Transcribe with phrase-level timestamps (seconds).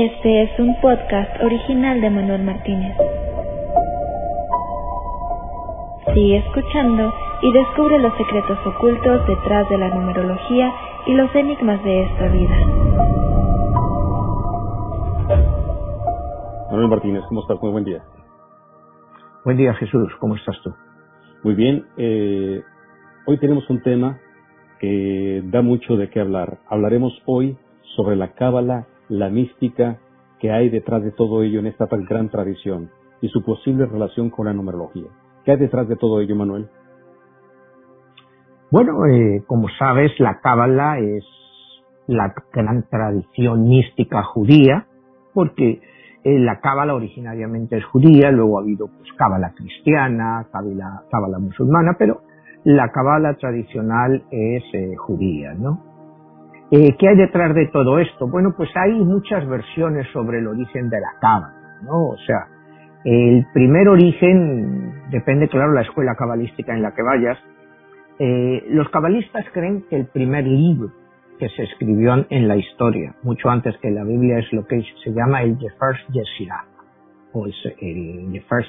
[0.00, 2.96] Este es un podcast original de Manuel Martínez.
[6.14, 7.12] Sigue escuchando
[7.42, 10.72] y descubre los secretos ocultos detrás de la numerología
[11.04, 12.56] y los enigmas de esta vida.
[16.70, 17.60] Manuel Martínez, ¿cómo estás?
[17.60, 18.00] Muy buen día.
[19.44, 20.72] Buen día Jesús, ¿cómo estás tú?
[21.42, 21.86] Muy bien.
[21.96, 22.62] Eh,
[23.26, 24.20] hoy tenemos un tema
[24.78, 26.58] que da mucho de qué hablar.
[26.68, 27.56] Hablaremos hoy
[27.96, 29.98] sobre la cábala la mística
[30.38, 32.90] que hay detrás de todo ello en esta tan gran tradición
[33.20, 35.08] y su posible relación con la numerología.
[35.44, 36.68] ¿Qué hay detrás de todo ello, Manuel?
[38.70, 41.24] Bueno, eh, como sabes, la cábala es
[42.06, 44.86] la gran tradición mística judía,
[45.32, 45.80] porque
[46.24, 52.22] eh, la cábala originariamente es judía, luego ha habido pues cábala cristiana, cábala, musulmana, pero
[52.64, 55.87] la cábala tradicional es eh, judía, ¿no?
[56.70, 58.28] Eh, ¿Qué hay detrás de todo esto?
[58.28, 62.08] Bueno, pues hay muchas versiones sobre el origen de la cábala, ¿no?
[62.08, 62.46] O sea,
[63.04, 67.38] el primer origen depende, claro, la escuela cabalística en la que vayas.
[68.18, 70.92] Eh, los cabalistas creen que el primer libro
[71.38, 75.12] que se escribió en la historia, mucho antes que la Biblia, es lo que se
[75.12, 76.66] llama el Jefers Yesirah,
[77.32, 78.68] o el, el Jefers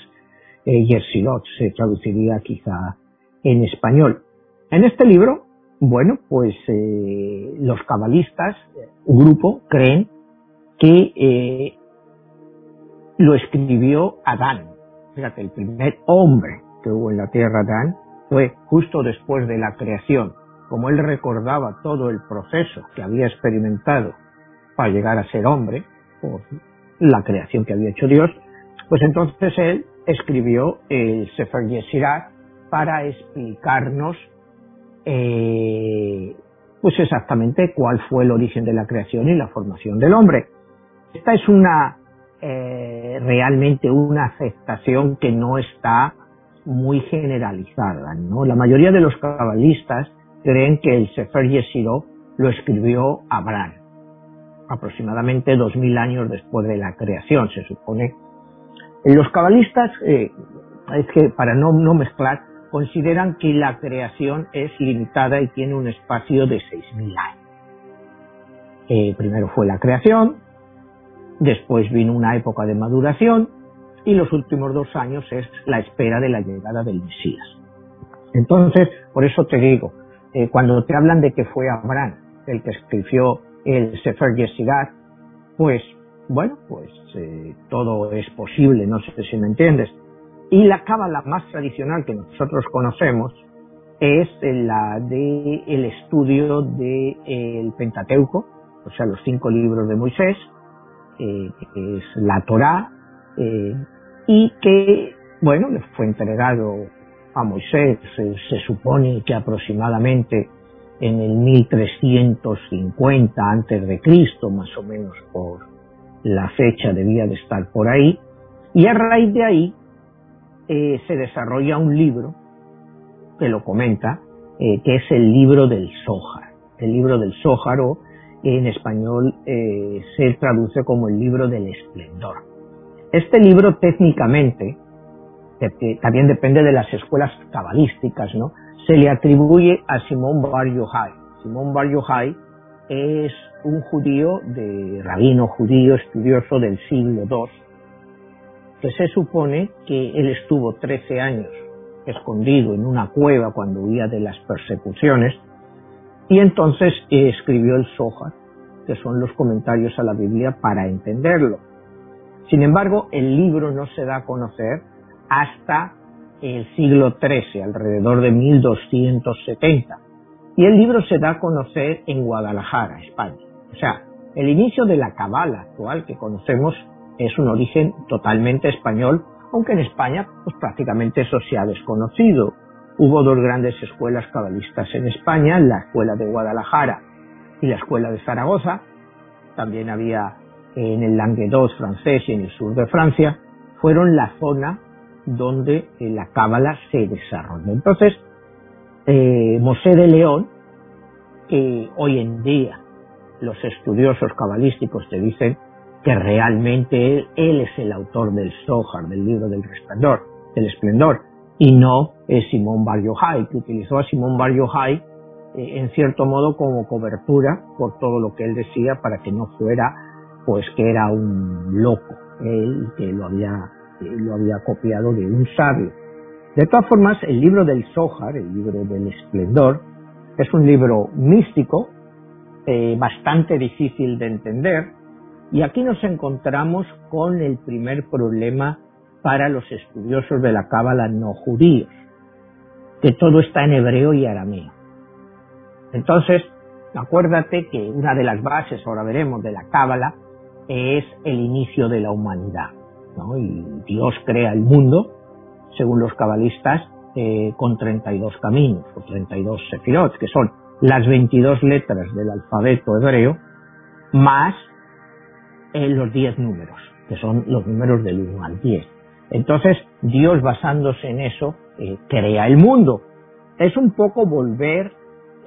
[0.66, 2.96] eh, Yesilot, se traduciría quizá
[3.44, 4.24] en español.
[4.72, 5.49] En este libro
[5.80, 8.56] bueno, pues eh, los cabalistas,
[9.06, 10.10] un grupo, creen
[10.78, 11.78] que eh,
[13.18, 14.72] lo escribió Adán.
[15.16, 17.96] Fíjate, el primer hombre que hubo en la tierra, Adán,
[18.30, 20.34] fue justo después de la creación.
[20.70, 24.14] Como él recordaba todo el proceso que había experimentado
[24.76, 25.84] para llegar a ser hombre,
[26.22, 26.42] por
[27.00, 28.30] la creación que había hecho Dios,
[28.90, 32.32] pues entonces él escribió el Sefer Yesirah
[32.70, 34.18] para explicarnos
[35.12, 36.36] eh,
[36.84, 40.46] pues exactamente cuál fue el origen de la creación y la formación del hombre.
[41.16, 41.98] Esta es una
[42.42, 46.14] eh, realmente una aceptación que no está
[46.64, 48.14] muy generalizada.
[48.14, 48.46] ¿no?
[48.46, 50.08] La mayoría de los cabalistas
[50.44, 52.06] creen que el Sefer Yesiro
[52.38, 53.74] lo escribió Abraham,
[54.70, 58.14] aproximadamente dos mil años después de la creación, se supone.
[59.04, 60.32] Los cabalistas, eh,
[60.96, 62.42] es que para no, no mezclar,
[62.72, 67.40] consideran que la creación es limitada y tiene un espacio de 6.000 años.
[68.90, 70.38] Eh, primero fue la creación,
[71.40, 73.50] después vino una época de maduración
[74.06, 77.46] y los últimos dos años es la espera de la llegada del Mesías.
[78.34, 79.94] Entonces, por eso te digo,
[80.34, 82.16] eh, cuando te hablan de que fue Abraham
[82.48, 84.90] el que escribió el Sefer Yesigat,
[85.58, 85.82] pues,
[86.28, 89.90] bueno, pues eh, todo es posible, no sé si me entiendes.
[90.52, 93.32] Y la cábala más tradicional que nosotros conocemos
[94.00, 98.48] es la de el estudio del de, Pentateuco,
[98.86, 100.36] o sea, los cinco libros de Moisés,
[101.20, 102.90] eh, que es la Torá,
[103.38, 103.76] eh,
[104.28, 106.88] y que, bueno, le fue entregado
[107.36, 108.34] a Moisés, se,
[108.66, 110.50] supone que aproximadamente
[111.00, 115.60] en el 1350 antes de Cristo, más o menos por
[116.24, 118.20] la fecha debía de estar por ahí,
[118.74, 119.74] y a raíz de ahí
[120.70, 122.36] eh, se desarrolla un libro
[123.40, 124.20] que lo comenta,
[124.60, 126.52] eh, que es el libro del Zohar.
[126.78, 127.98] El libro del Zohar o
[128.44, 132.44] en español eh, se traduce como el libro del esplendor.
[133.12, 134.78] Este libro técnicamente,
[136.02, 138.54] también depende de las escuelas cabalísticas, ¿no?
[138.86, 141.12] Se le atribuye a Simón Bar Yochai.
[141.42, 142.36] Simón Bar Yochai
[142.90, 147.69] es un judío de rabino judío estudioso del siglo II
[148.82, 151.50] que se supone que él estuvo 13 años
[152.06, 155.36] escondido en una cueva cuando huía de las persecuciones
[156.30, 158.34] y entonces escribió el Zohar,
[158.86, 161.60] que son los comentarios a la Biblia para entenderlo.
[162.50, 164.82] Sin embargo, el libro no se da a conocer
[165.28, 165.94] hasta
[166.42, 169.98] el siglo XIII, alrededor de 1270.
[170.56, 173.38] Y el libro se da a conocer en Guadalajara, España.
[173.72, 174.04] O sea,
[174.36, 176.76] el inicio de la Cabala actual que conocemos
[177.20, 182.54] es un origen totalmente español, aunque en España pues prácticamente eso se ha desconocido.
[182.98, 187.02] Hubo dos grandes escuelas cabalistas en España, la escuela de Guadalajara
[187.62, 188.82] y la escuela de Zaragoza.
[189.56, 190.38] También había
[190.76, 193.38] en el Languedoc francés y en el sur de Francia.
[193.82, 194.80] Fueron la zona
[195.26, 197.72] donde eh, la cábala se desarrolló.
[197.72, 198.14] Entonces,
[199.06, 200.48] eh, Mosé de León,
[201.48, 202.80] que hoy en día
[203.42, 205.58] los estudiosos cabalísticos te dicen
[206.04, 210.22] que realmente él, es el autor del Zohar, del libro del resplandor,
[210.56, 211.22] del esplendor,
[211.58, 215.04] y no es Simón Bar Yochai, que utilizó a Simón Bar Yochai
[215.56, 219.48] eh, en cierto modo como cobertura por todo lo que él decía para que no
[219.58, 219.94] fuera
[220.46, 223.70] pues que era un loco, él que lo había,
[224.00, 225.92] lo había copiado de un sabio.
[226.56, 229.82] De todas formas, el libro del Zohar, el libro del esplendor,
[230.38, 231.90] es un libro místico,
[232.66, 234.88] eh, bastante difícil de entender,
[235.52, 238.80] y aquí nos encontramos con el primer problema
[239.22, 241.90] para los estudiosos de la Cábala no judíos,
[243.02, 244.72] que todo está en hebreo y arameo.
[245.94, 246.44] Entonces,
[246.94, 250.14] acuérdate que una de las bases, ahora veremos, de la Cábala
[250.68, 252.70] es el inicio de la humanidad.
[253.38, 255.12] Y Dios crea el mundo,
[255.78, 256.82] según los cabalistas,
[257.16, 263.38] eh, con 32 caminos, o 32 sefirot, que son las 22 letras del alfabeto hebreo,
[264.14, 264.56] más
[265.74, 269.00] eh, los 10 números, que son los números del 1 al 10.
[269.32, 273.02] Entonces, Dios basándose en eso, eh, crea el mundo.
[273.58, 274.92] Es un poco volver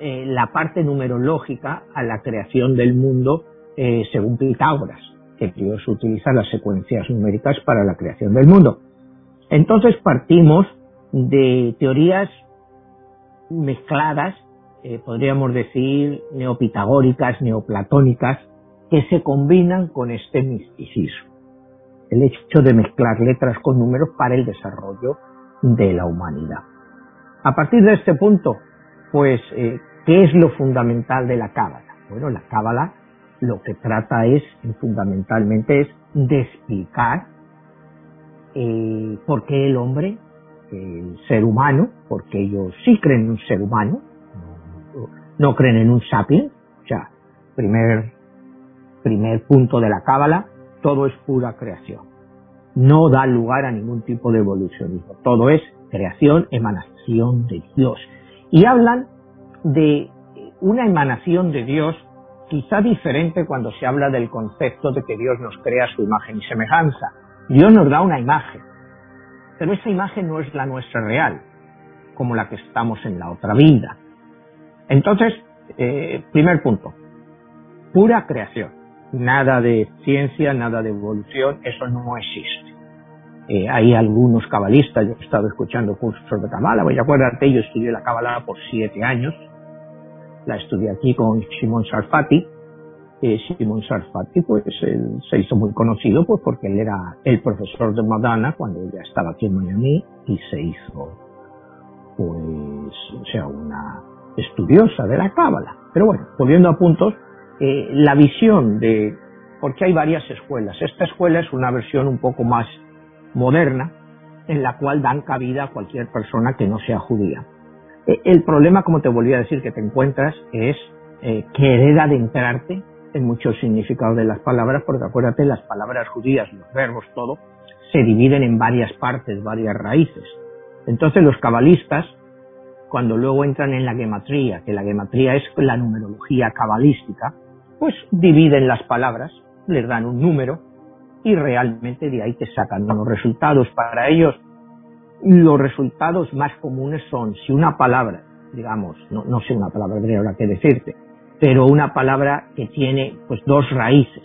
[0.00, 3.44] eh, la parte numerológica a la creación del mundo
[3.76, 5.00] eh, según Pitágoras,
[5.38, 8.78] que Dios utiliza las secuencias numéricas para la creación del mundo.
[9.50, 10.66] Entonces partimos
[11.12, 12.30] de teorías
[13.50, 14.34] mezcladas,
[15.04, 18.38] podríamos decir neopitagóricas, neoplatónicas,
[18.92, 21.32] que se combinan con este misticismo
[22.10, 25.16] el hecho de mezclar letras con números para el desarrollo
[25.62, 26.58] de la humanidad.
[27.42, 28.58] A partir de este punto,
[29.10, 31.86] pues, eh, ¿qué es lo fundamental de la Cábala?
[32.10, 32.92] Bueno, la Cábala
[33.40, 34.42] lo que trata es,
[34.78, 37.28] fundamentalmente, es de explicar
[38.54, 40.18] eh, por qué el hombre,
[40.70, 44.02] el ser humano, porque ellos sí creen en un ser humano,
[45.38, 46.52] no, creen en un sapiens,
[46.84, 47.08] o sea,
[47.56, 48.12] primer,
[49.02, 50.46] primer punto de la Cábala,
[50.82, 52.06] todo es pura creación.
[52.74, 55.14] No da lugar a ningún tipo de evolucionismo.
[55.22, 55.60] Todo es
[55.90, 57.98] creación, emanación de Dios.
[58.50, 59.06] Y hablan
[59.64, 60.10] de
[60.60, 61.96] una emanación de Dios
[62.48, 66.42] quizá diferente cuando se habla del concepto de que Dios nos crea su imagen y
[66.42, 67.12] semejanza.
[67.48, 68.60] Dios nos da una imagen,
[69.58, 71.40] pero esa imagen no es la nuestra real,
[72.14, 73.96] como la que estamos en la otra vida.
[74.88, 75.32] Entonces,
[75.76, 76.92] eh, primer punto,
[77.92, 78.81] pura creación
[79.12, 82.72] nada de ciencia, nada de evolución, eso no existe.
[83.48, 87.60] Eh, hay algunos cabalistas, yo he estado escuchando cursos de Kabbalah, voy a acuérdate, yo
[87.60, 89.34] estudié la Kabbalah por siete años,
[90.46, 92.46] la estudié aquí con Shimon Sarfati,
[93.22, 97.94] eh, Shimon Sarfati pues él se hizo muy conocido pues porque él era el profesor
[97.94, 101.18] de Madonna cuando ella estaba aquí en Miami y se hizo
[102.16, 104.02] pues o sea una
[104.36, 105.76] estudiosa de la Cábala.
[105.92, 107.14] Pero bueno, volviendo a puntos,
[107.64, 109.16] eh, la visión de,
[109.60, 110.76] porque hay varias escuelas.
[110.80, 112.66] Esta escuela es una versión un poco más
[113.34, 113.92] moderna,
[114.48, 117.46] en la cual dan cabida a cualquier persona que no sea judía.
[118.08, 120.76] Eh, el problema, como te volví a decir, que te encuentras es
[121.22, 122.10] eh, que hereda
[123.14, 127.38] en muchos significados de las palabras, porque acuérdate, las palabras judías, los verbos, todo,
[127.92, 130.24] se dividen en varias partes, varias raíces.
[130.88, 132.06] Entonces los cabalistas,
[132.88, 137.34] cuando luego entran en la gematría, que la gematría es la numerología cabalística,
[137.82, 139.32] pues dividen las palabras,
[139.66, 140.60] les dan un número
[141.24, 143.66] y realmente de ahí te sacan unos resultados.
[143.74, 144.36] Para ellos,
[145.24, 150.16] los resultados más comunes son si una palabra, digamos, no, no sé una palabra de
[150.16, 150.94] ahora que decirte,
[151.40, 154.22] pero una palabra que tiene pues dos raíces.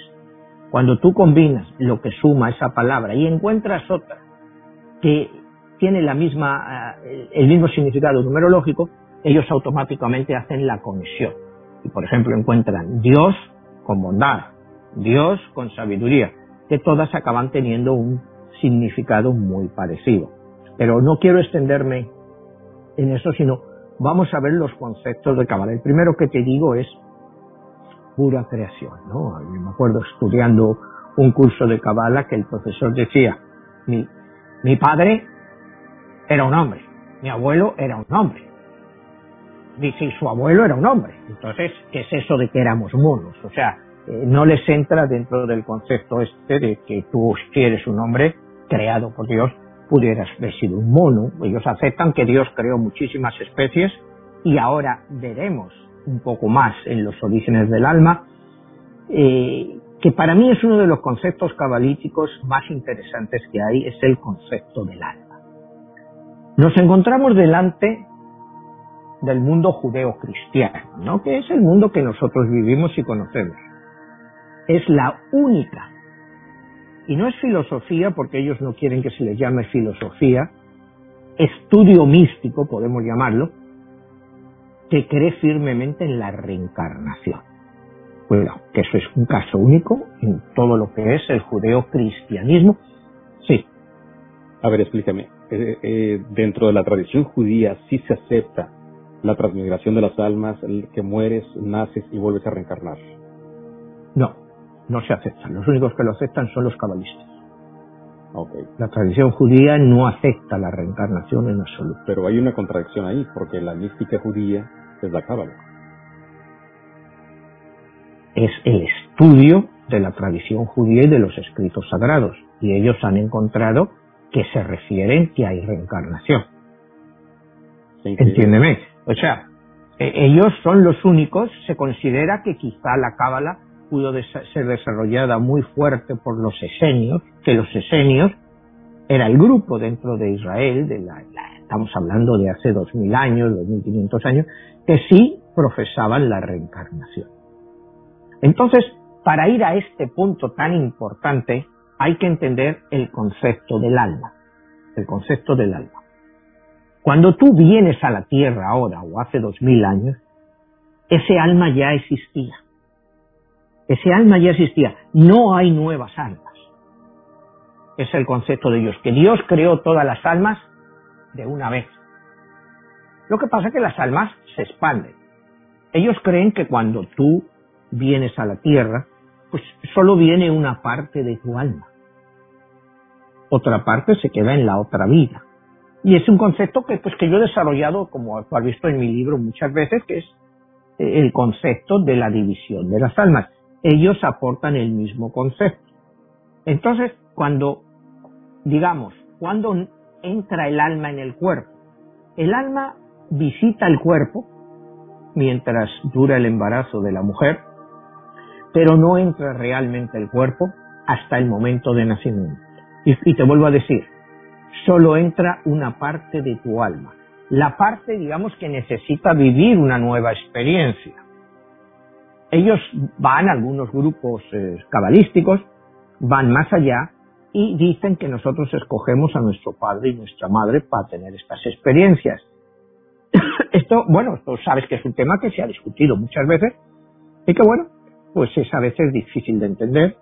[0.70, 4.18] Cuando tú combinas lo que suma esa palabra y encuentras otra
[5.02, 5.32] que
[5.80, 8.88] tiene la misma, eh, el mismo significado numerológico,
[9.24, 11.47] ellos automáticamente hacen la conexión
[11.94, 13.36] por ejemplo encuentran Dios
[13.84, 14.52] con bondad,
[14.96, 16.32] Dios con sabiduría,
[16.70, 18.22] que todas acaban teniendo un
[18.62, 20.32] significado muy parecido.
[20.78, 22.10] Pero no quiero extenderme
[22.98, 23.62] en eso, sino
[24.00, 25.74] vamos a ver los conceptos de Kabbalah.
[25.74, 26.88] El primero que te digo es
[28.16, 29.40] pura creación, ¿no?
[29.42, 30.78] Yo me acuerdo estudiando
[31.18, 33.38] un curso de Kabbalah que el profesor decía,
[33.86, 34.08] mi,
[34.64, 35.26] mi padre
[36.28, 36.82] era un hombre,
[37.22, 38.47] mi abuelo era un hombre,
[39.78, 41.14] dice, su abuelo era un hombre.
[41.30, 43.36] Entonces, ¿qué es eso de que éramos monos?
[43.44, 47.86] O sea, eh, no les entra dentro del concepto este de que tú, si eres
[47.88, 48.36] un hombre
[48.70, 49.52] creado por Dios,
[49.90, 51.32] pudieras haber sido un mono.
[51.44, 53.92] Ellos aceptan que Dios creó muchísimas especies
[54.44, 55.74] y ahora veremos
[56.06, 58.24] un poco más en los orígenes del alma,
[59.10, 63.96] eh, que para mí es uno de los conceptos cabalíticos más interesantes que hay, es
[64.04, 65.40] el concepto del alma.
[66.56, 68.07] Nos encontramos delante
[69.22, 71.24] del mundo judeo-cristiano, ¿no?
[71.24, 73.58] que es el mundo que nosotros vivimos y conocemos.
[74.68, 75.90] Es la única,
[77.08, 80.52] y no es filosofía porque ellos no quieren que se les llame filosofía,
[81.38, 83.50] estudio místico, podemos llamarlo,
[84.90, 87.42] que cree firmemente en la reencarnación.
[88.28, 92.78] Cuidado, que eso es un caso único en todo lo que es el judeo-cristianismo.
[93.48, 93.66] Sí.
[94.62, 95.30] A ver, explícame.
[95.50, 98.70] Eh, eh, dentro de la tradición judía sí se acepta
[99.24, 102.98] la transmigración de las almas, el que mueres, naces y vuelves a reencarnar.
[104.16, 104.36] No,
[104.90, 105.54] no se aceptan.
[105.54, 107.26] Los únicos que lo aceptan son los cabalistas.
[108.34, 108.66] Okay.
[108.78, 112.00] La tradición judía no acepta la reencarnación en absoluto.
[112.06, 114.70] Pero hay una contradicción ahí, porque la mística judía
[115.02, 115.68] es la cábala
[118.38, 122.38] es el estudio de la tradición judía y de los escritos sagrados.
[122.62, 123.90] Y ellos han encontrado
[124.32, 126.44] que se refieren que hay reencarnación.
[128.04, 128.78] Entiéndeme.
[129.08, 129.48] O sea,
[130.00, 133.60] e, ellos son los únicos, se considera que quizá la cábala
[133.90, 134.14] pudo
[134.54, 138.32] ser desarrollada muy fuerte por los esenios, que los esenios
[139.08, 140.90] era el grupo dentro de Israel,
[141.62, 144.46] estamos hablando de hace 2000 años, 2500 años,
[144.86, 147.30] que sí profesaban la reencarnación.
[148.42, 148.84] Entonces,
[149.24, 151.66] para ir a este punto tan importante,
[151.98, 154.34] hay que entender el concepto del alma.
[154.96, 156.02] El concepto del alma.
[157.08, 160.18] Cuando tú vienes a la tierra ahora o hace dos mil años,
[161.08, 162.54] ese alma ya existía.
[163.88, 164.94] Ese alma ya existía.
[165.14, 166.54] No hay nuevas almas.
[167.98, 170.58] Es el concepto de Dios, que Dios creó todas las almas
[171.32, 171.88] de una vez.
[173.30, 175.16] Lo que pasa es que las almas se expanden.
[175.94, 177.46] Ellos creen que cuando tú
[177.90, 179.08] vienes a la tierra,
[179.50, 181.88] pues solo viene una parte de tu alma.
[183.48, 185.47] Otra parte se queda en la otra vida.
[186.08, 189.12] Y es un concepto que, pues, que yo he desarrollado, como has visto en mi
[189.12, 190.26] libro muchas veces, que es
[191.00, 193.50] eh, el concepto de la división de las almas.
[193.84, 195.84] Ellos aportan el mismo concepto.
[196.66, 197.82] Entonces, cuando,
[198.64, 199.76] digamos, cuando
[200.24, 201.72] entra el alma en el cuerpo,
[202.38, 202.96] el alma
[203.30, 204.46] visita el cuerpo
[205.36, 207.60] mientras dura el embarazo de la mujer,
[208.74, 210.70] pero no entra realmente el cuerpo
[211.06, 212.62] hasta el momento de nacimiento.
[213.04, 214.06] Y, te vuelvo a decir,
[214.86, 217.14] solo entra una parte de tu alma,
[217.50, 221.14] la parte, digamos, que necesita vivir una nueva experiencia.
[222.52, 222.80] Ellos
[223.18, 225.62] van, algunos grupos eh, cabalísticos,
[226.20, 227.12] van más allá
[227.54, 232.42] y dicen que nosotros escogemos a nuestro padre y nuestra madre para tener estas experiencias.
[233.72, 236.74] esto, bueno, esto sabes que es un tema que se ha discutido muchas veces
[237.46, 237.88] y que bueno,
[238.34, 240.16] pues es a veces difícil de entender,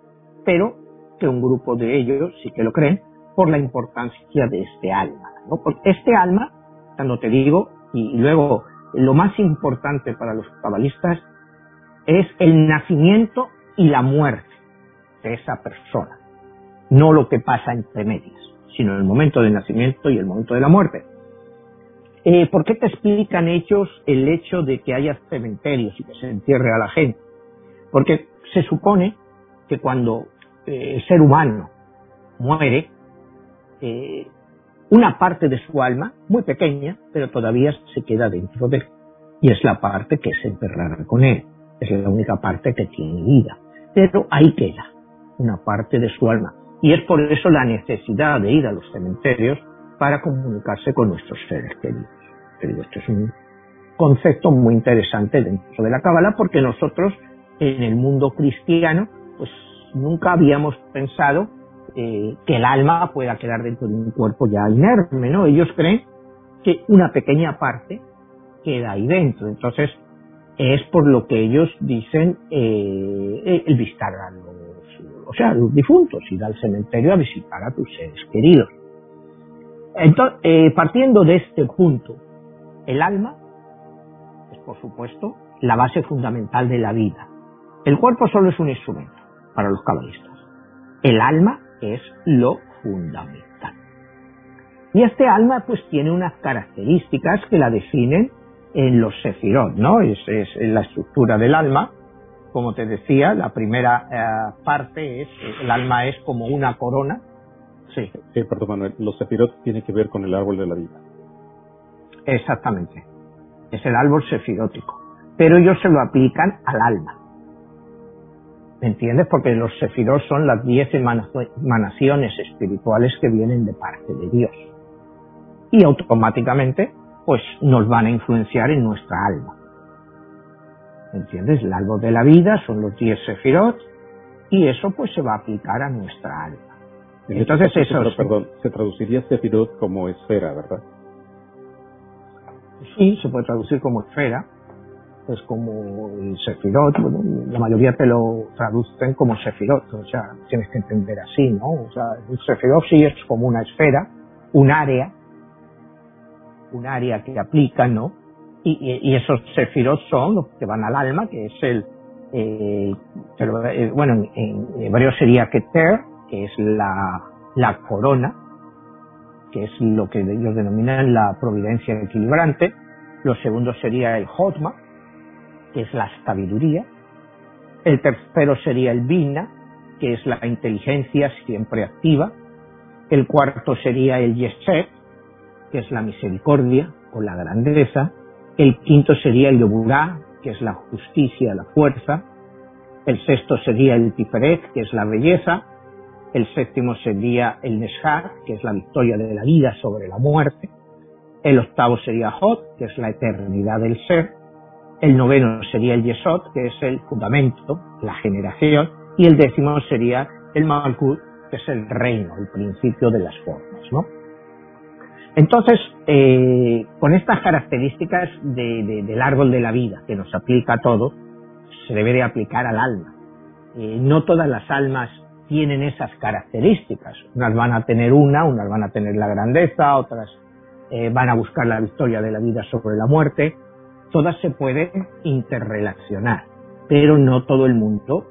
[0.44, 0.76] pero
[1.18, 3.00] que un grupo de ellos sí que lo creen
[3.36, 5.30] por la importancia de este alma.
[5.48, 5.60] ¿no?
[5.84, 6.50] Este alma,
[6.96, 8.64] cuando te digo, y luego
[8.94, 11.20] lo más importante para los cabalistas
[12.06, 14.48] es el nacimiento y la muerte
[15.22, 16.18] de esa persona,
[16.90, 18.40] no lo que pasa entre medias,
[18.76, 21.04] sino el momento del nacimiento y el momento de la muerte.
[22.24, 26.28] Eh, ¿Por qué te explican ellos el hecho de que haya cementerios y que se
[26.28, 27.18] entierre a la gente?
[27.92, 29.14] Porque se supone
[29.68, 30.26] que cuando
[30.66, 31.70] eh, el ser humano
[32.38, 32.90] muere,
[33.80, 34.26] eh,
[34.90, 38.84] una parte de su alma, muy pequeña, pero todavía se queda dentro de él.
[39.40, 41.44] Y es la parte que se enterrará con él.
[41.80, 43.58] Es la única parte que tiene vida.
[43.94, 44.86] Pero ahí queda
[45.38, 46.54] una parte de su alma.
[46.82, 49.58] Y es por eso la necesidad de ir a los cementerios
[49.98, 52.06] para comunicarse con nuestros seres queridos.
[52.60, 53.32] Pero esto es un
[53.96, 57.12] concepto muy interesante dentro de la Cábala porque nosotros
[57.58, 59.50] en el mundo cristiano, pues
[59.94, 61.48] nunca habíamos pensado
[61.96, 65.46] eh, que el alma pueda quedar dentro de un cuerpo ya inerme, ¿no?
[65.46, 66.02] Ellos creen
[66.62, 68.02] que una pequeña parte
[68.62, 69.48] queda ahí dentro.
[69.48, 69.90] Entonces,
[70.58, 76.20] es por lo que ellos dicen eh, el visitar a los, o sea, los difuntos,
[76.30, 78.68] ir al cementerio a visitar a tus seres queridos.
[79.94, 82.16] Entonces, eh, partiendo de este punto,
[82.86, 83.36] el alma
[84.52, 87.26] es, por supuesto, la base fundamental de la vida.
[87.84, 89.14] El cuerpo solo es un instrumento
[89.54, 90.32] para los cabalistas.
[91.02, 91.60] El alma
[91.94, 93.74] es lo fundamental.
[94.94, 98.30] Y este alma pues tiene unas características que la definen
[98.74, 100.00] en los sefirot, ¿no?
[100.00, 101.90] Es, es la estructura del alma.
[102.52, 105.28] Como te decía, la primera eh, parte es,
[105.62, 107.20] el alma es como una corona.
[107.94, 108.10] Sí.
[108.32, 111.00] perdón Manuel, los sefirot tienen que ver con el árbol de la vida.
[112.26, 113.04] Exactamente.
[113.70, 114.98] Es el árbol sefirótico.
[115.36, 117.25] Pero ellos se lo aplican al alma.
[118.80, 119.26] ¿Me entiendes?
[119.30, 124.50] Porque los sefiros son las diez emanaciones espirituales que vienen de parte de Dios.
[125.70, 126.92] Y automáticamente,
[127.24, 129.56] pues nos van a influenciar en nuestra alma.
[131.12, 131.62] ¿Me entiendes?
[131.62, 133.78] El árbol de la vida son los diez sefirot
[134.50, 136.58] y eso pues se va a aplicar a nuestra alma.
[137.28, 138.02] Entonces eso...
[138.16, 140.82] perdón, se traduciría sefirot como esfera, ¿verdad?
[142.96, 144.46] Sí, se puede traducir como esfera.
[145.26, 146.96] Pues como el Sefirot,
[147.48, 151.66] la mayoría te lo traducen como Sefirot, o sea, tienes que entender así, ¿no?
[151.66, 154.08] O sea, el Sefirot sí es como una esfera,
[154.52, 155.12] un área,
[156.72, 158.12] un área que aplica, ¿no?
[158.62, 161.84] Y, esos Sefirot son los que van al alma, que es el,
[162.32, 162.92] eh,
[163.38, 167.22] eh, bueno, en, hebreo sería Keter, que es la,
[167.54, 168.34] la corona,
[169.52, 172.72] que es lo que ellos denominan la providencia equilibrante.
[173.22, 174.74] Lo segundo sería el Hotma,
[175.76, 176.86] que es la sabiduría.
[177.84, 179.50] El tercero sería el Bina,
[180.00, 182.32] que es la inteligencia siempre activa.
[183.10, 184.88] El cuarto sería el Yeshet,
[185.70, 188.10] que es la misericordia o la grandeza.
[188.56, 192.24] El quinto sería el Yoburá, que es la justicia, la fuerza.
[193.04, 195.64] El sexto sería el Tiferet, que es la belleza.
[196.32, 200.70] El séptimo sería el Neshar, que es la victoria de la vida sobre la muerte.
[201.42, 204.45] El octavo sería Hot, que es la eternidad del ser.
[205.00, 208.90] El noveno sería el Yesod, que es el fundamento, la generación.
[209.18, 211.18] Y el décimo sería el Malkut,
[211.50, 214.04] que es el reino, el principio de las formas, ¿no?
[215.36, 221.12] Entonces, eh, con estas características del árbol de la vida que nos aplica a todo,
[221.86, 223.14] se debe de aplicar al alma.
[223.76, 225.10] Eh, no todas las almas
[225.46, 227.14] tienen esas características.
[227.34, 230.28] Unas van a tener una, unas van a tener la grandeza, otras
[230.90, 233.54] eh, van a buscar la victoria de la vida sobre la muerte.
[234.16, 236.44] Todas se pueden interrelacionar,
[236.88, 238.24] pero no todo el mundo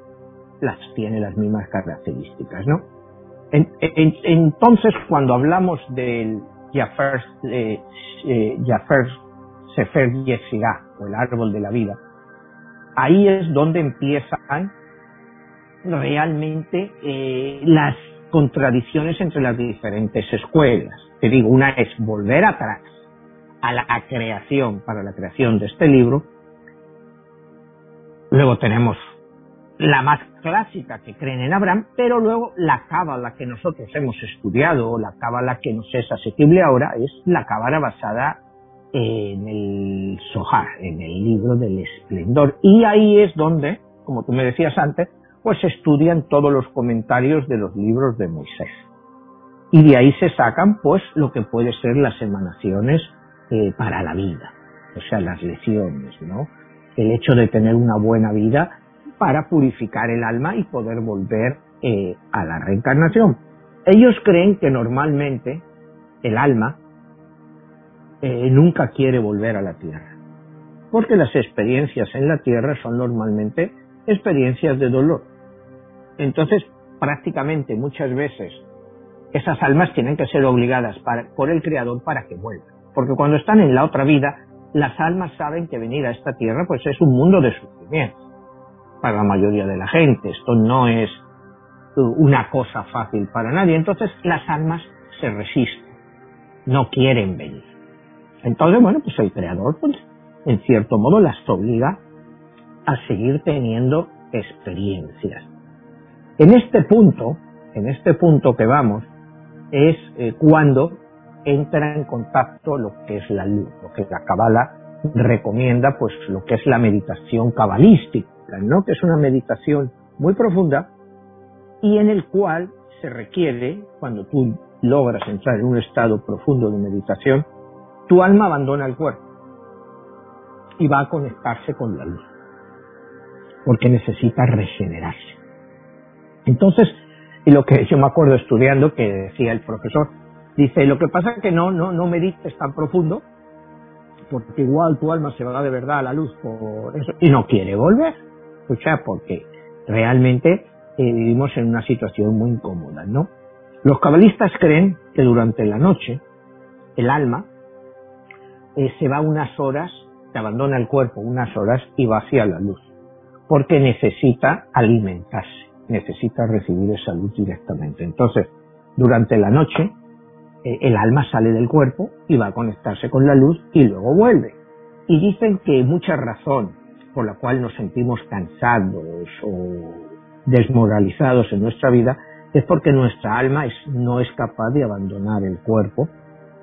[0.59, 2.81] las tiene las mismas características, ¿no?
[3.51, 6.39] entonces, cuando hablamos del
[6.73, 7.79] Jafar, eh,
[8.25, 8.57] eh,
[9.75, 11.93] Sefer Yesirah, o el árbol de la vida,
[12.95, 14.71] ahí es donde empiezan
[15.83, 17.95] realmente eh, las
[18.31, 20.99] contradicciones entre las diferentes escuelas.
[21.21, 22.81] Te digo, una es volver atrás
[23.65, 26.23] a la creación, para la creación de este libro.
[28.29, 28.95] Luego tenemos
[29.79, 34.99] la más clásica que creen en Abraham, pero luego la cábala que nosotros hemos estudiado,
[34.99, 38.39] la cábala que nos es asequible ahora, es la cábala basada
[38.93, 42.57] en el Sohar, en el libro del esplendor.
[42.61, 45.09] Y ahí es donde, como tú me decías antes,
[45.41, 48.69] pues estudian todos los comentarios de los libros de Moisés.
[49.71, 53.01] Y de ahí se sacan pues lo que puede ser las emanaciones
[53.51, 54.53] eh, para la vida,
[54.95, 56.47] o sea, las lecciones, ¿no?
[56.95, 58.79] El hecho de tener una buena vida
[59.17, 63.37] para purificar el alma y poder volver eh, a la reencarnación.
[63.85, 65.61] Ellos creen que normalmente
[66.23, 66.77] el alma
[68.21, 70.15] eh, nunca quiere volver a la tierra,
[70.91, 73.71] porque las experiencias en la tierra son normalmente
[74.07, 75.23] experiencias de dolor.
[76.17, 76.63] Entonces,
[76.99, 78.53] prácticamente muchas veces
[79.33, 80.97] esas almas tienen que ser obligadas
[81.35, 82.74] por el Creador para que vuelvan.
[82.95, 84.35] Porque cuando están en la otra vida,
[84.73, 88.17] las almas saben que venir a esta tierra pues es un mundo de sufrimiento
[89.01, 90.29] para la mayoría de la gente.
[90.29, 91.09] Esto no es
[91.95, 93.75] una cosa fácil para nadie.
[93.75, 94.81] Entonces las almas
[95.19, 95.93] se resisten,
[96.65, 97.63] no quieren venir.
[98.43, 99.95] Entonces, bueno, pues el creador, pues,
[100.45, 101.99] en cierto modo, las obliga
[102.85, 105.43] a seguir teniendo experiencias.
[106.37, 107.37] En este punto,
[107.73, 109.03] en este punto que vamos,
[109.71, 110.91] es eh, cuando
[111.45, 116.43] entra en contacto lo que es la luz, lo que la cabala recomienda, pues lo
[116.43, 118.27] que es la meditación cabalística
[118.85, 120.89] que es una meditación muy profunda
[121.81, 122.69] y en el cual
[123.01, 127.45] se requiere, cuando tú logras entrar en un estado profundo de meditación,
[128.07, 129.21] tu alma abandona el cuerpo
[130.79, 132.23] y va a conectarse con la luz,
[133.65, 135.35] porque necesita regenerarse.
[136.45, 136.87] Entonces,
[137.45, 140.09] y lo que yo me acuerdo estudiando que decía el profesor,
[140.57, 143.21] dice, lo que pasa es que no, no, no medites tan profundo,
[144.29, 147.45] porque igual tu alma se va de verdad a la luz por eso, y no
[147.45, 148.25] quiere volver
[148.65, 149.45] escuchar porque
[149.87, 150.65] realmente
[150.97, 153.29] eh, vivimos en una situación muy incómoda, ¿no?
[153.83, 156.19] Los cabalistas creen que durante la noche
[156.95, 157.45] el alma
[158.75, 159.91] eh, se va unas horas,
[160.33, 162.81] se abandona el cuerpo unas horas y va hacia la luz,
[163.47, 168.03] porque necesita alimentarse, necesita recibir esa luz directamente.
[168.03, 168.47] Entonces,
[168.97, 169.91] durante la noche
[170.65, 174.55] el alma sale del cuerpo y va a conectarse con la luz y luego vuelve.
[175.07, 176.71] Y dicen que mucha razón
[177.13, 179.93] por la cual nos sentimos cansados o
[180.47, 182.17] desmoralizados en nuestra vida
[182.53, 186.09] es porque nuestra alma no es capaz de abandonar el cuerpo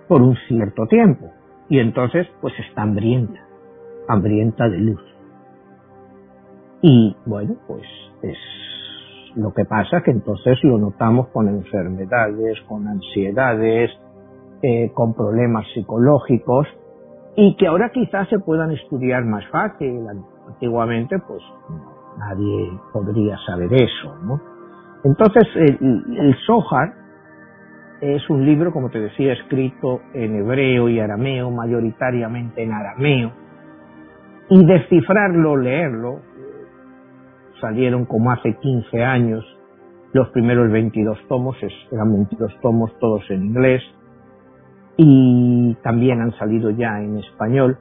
[0.09, 1.31] por un cierto tiempo
[1.69, 3.41] y entonces pues está hambrienta,
[4.09, 5.03] hambrienta de luz.
[6.83, 7.87] Y bueno, pues
[8.23, 8.37] es
[9.37, 13.91] lo que pasa que entonces lo notamos con enfermedades, con ansiedades,
[14.63, 16.67] eh, con problemas psicológicos,
[17.37, 20.07] y que ahora quizás se puedan estudiar más fácil.
[20.49, 21.43] Antiguamente, pues
[22.19, 24.41] nadie podría saber eso, ¿no?
[25.05, 26.95] Entonces, el, el Zohar
[28.01, 33.33] es un libro, como te decía, escrito en hebreo y arameo, mayoritariamente en arameo,
[34.49, 36.21] y descifrarlo, leerlo,
[37.63, 39.43] salieron como hace 15 años
[40.13, 41.57] los primeros 22 tomos,
[41.91, 43.83] eran 22 tomos todos en inglés,
[44.99, 47.79] y también han salido ya en español,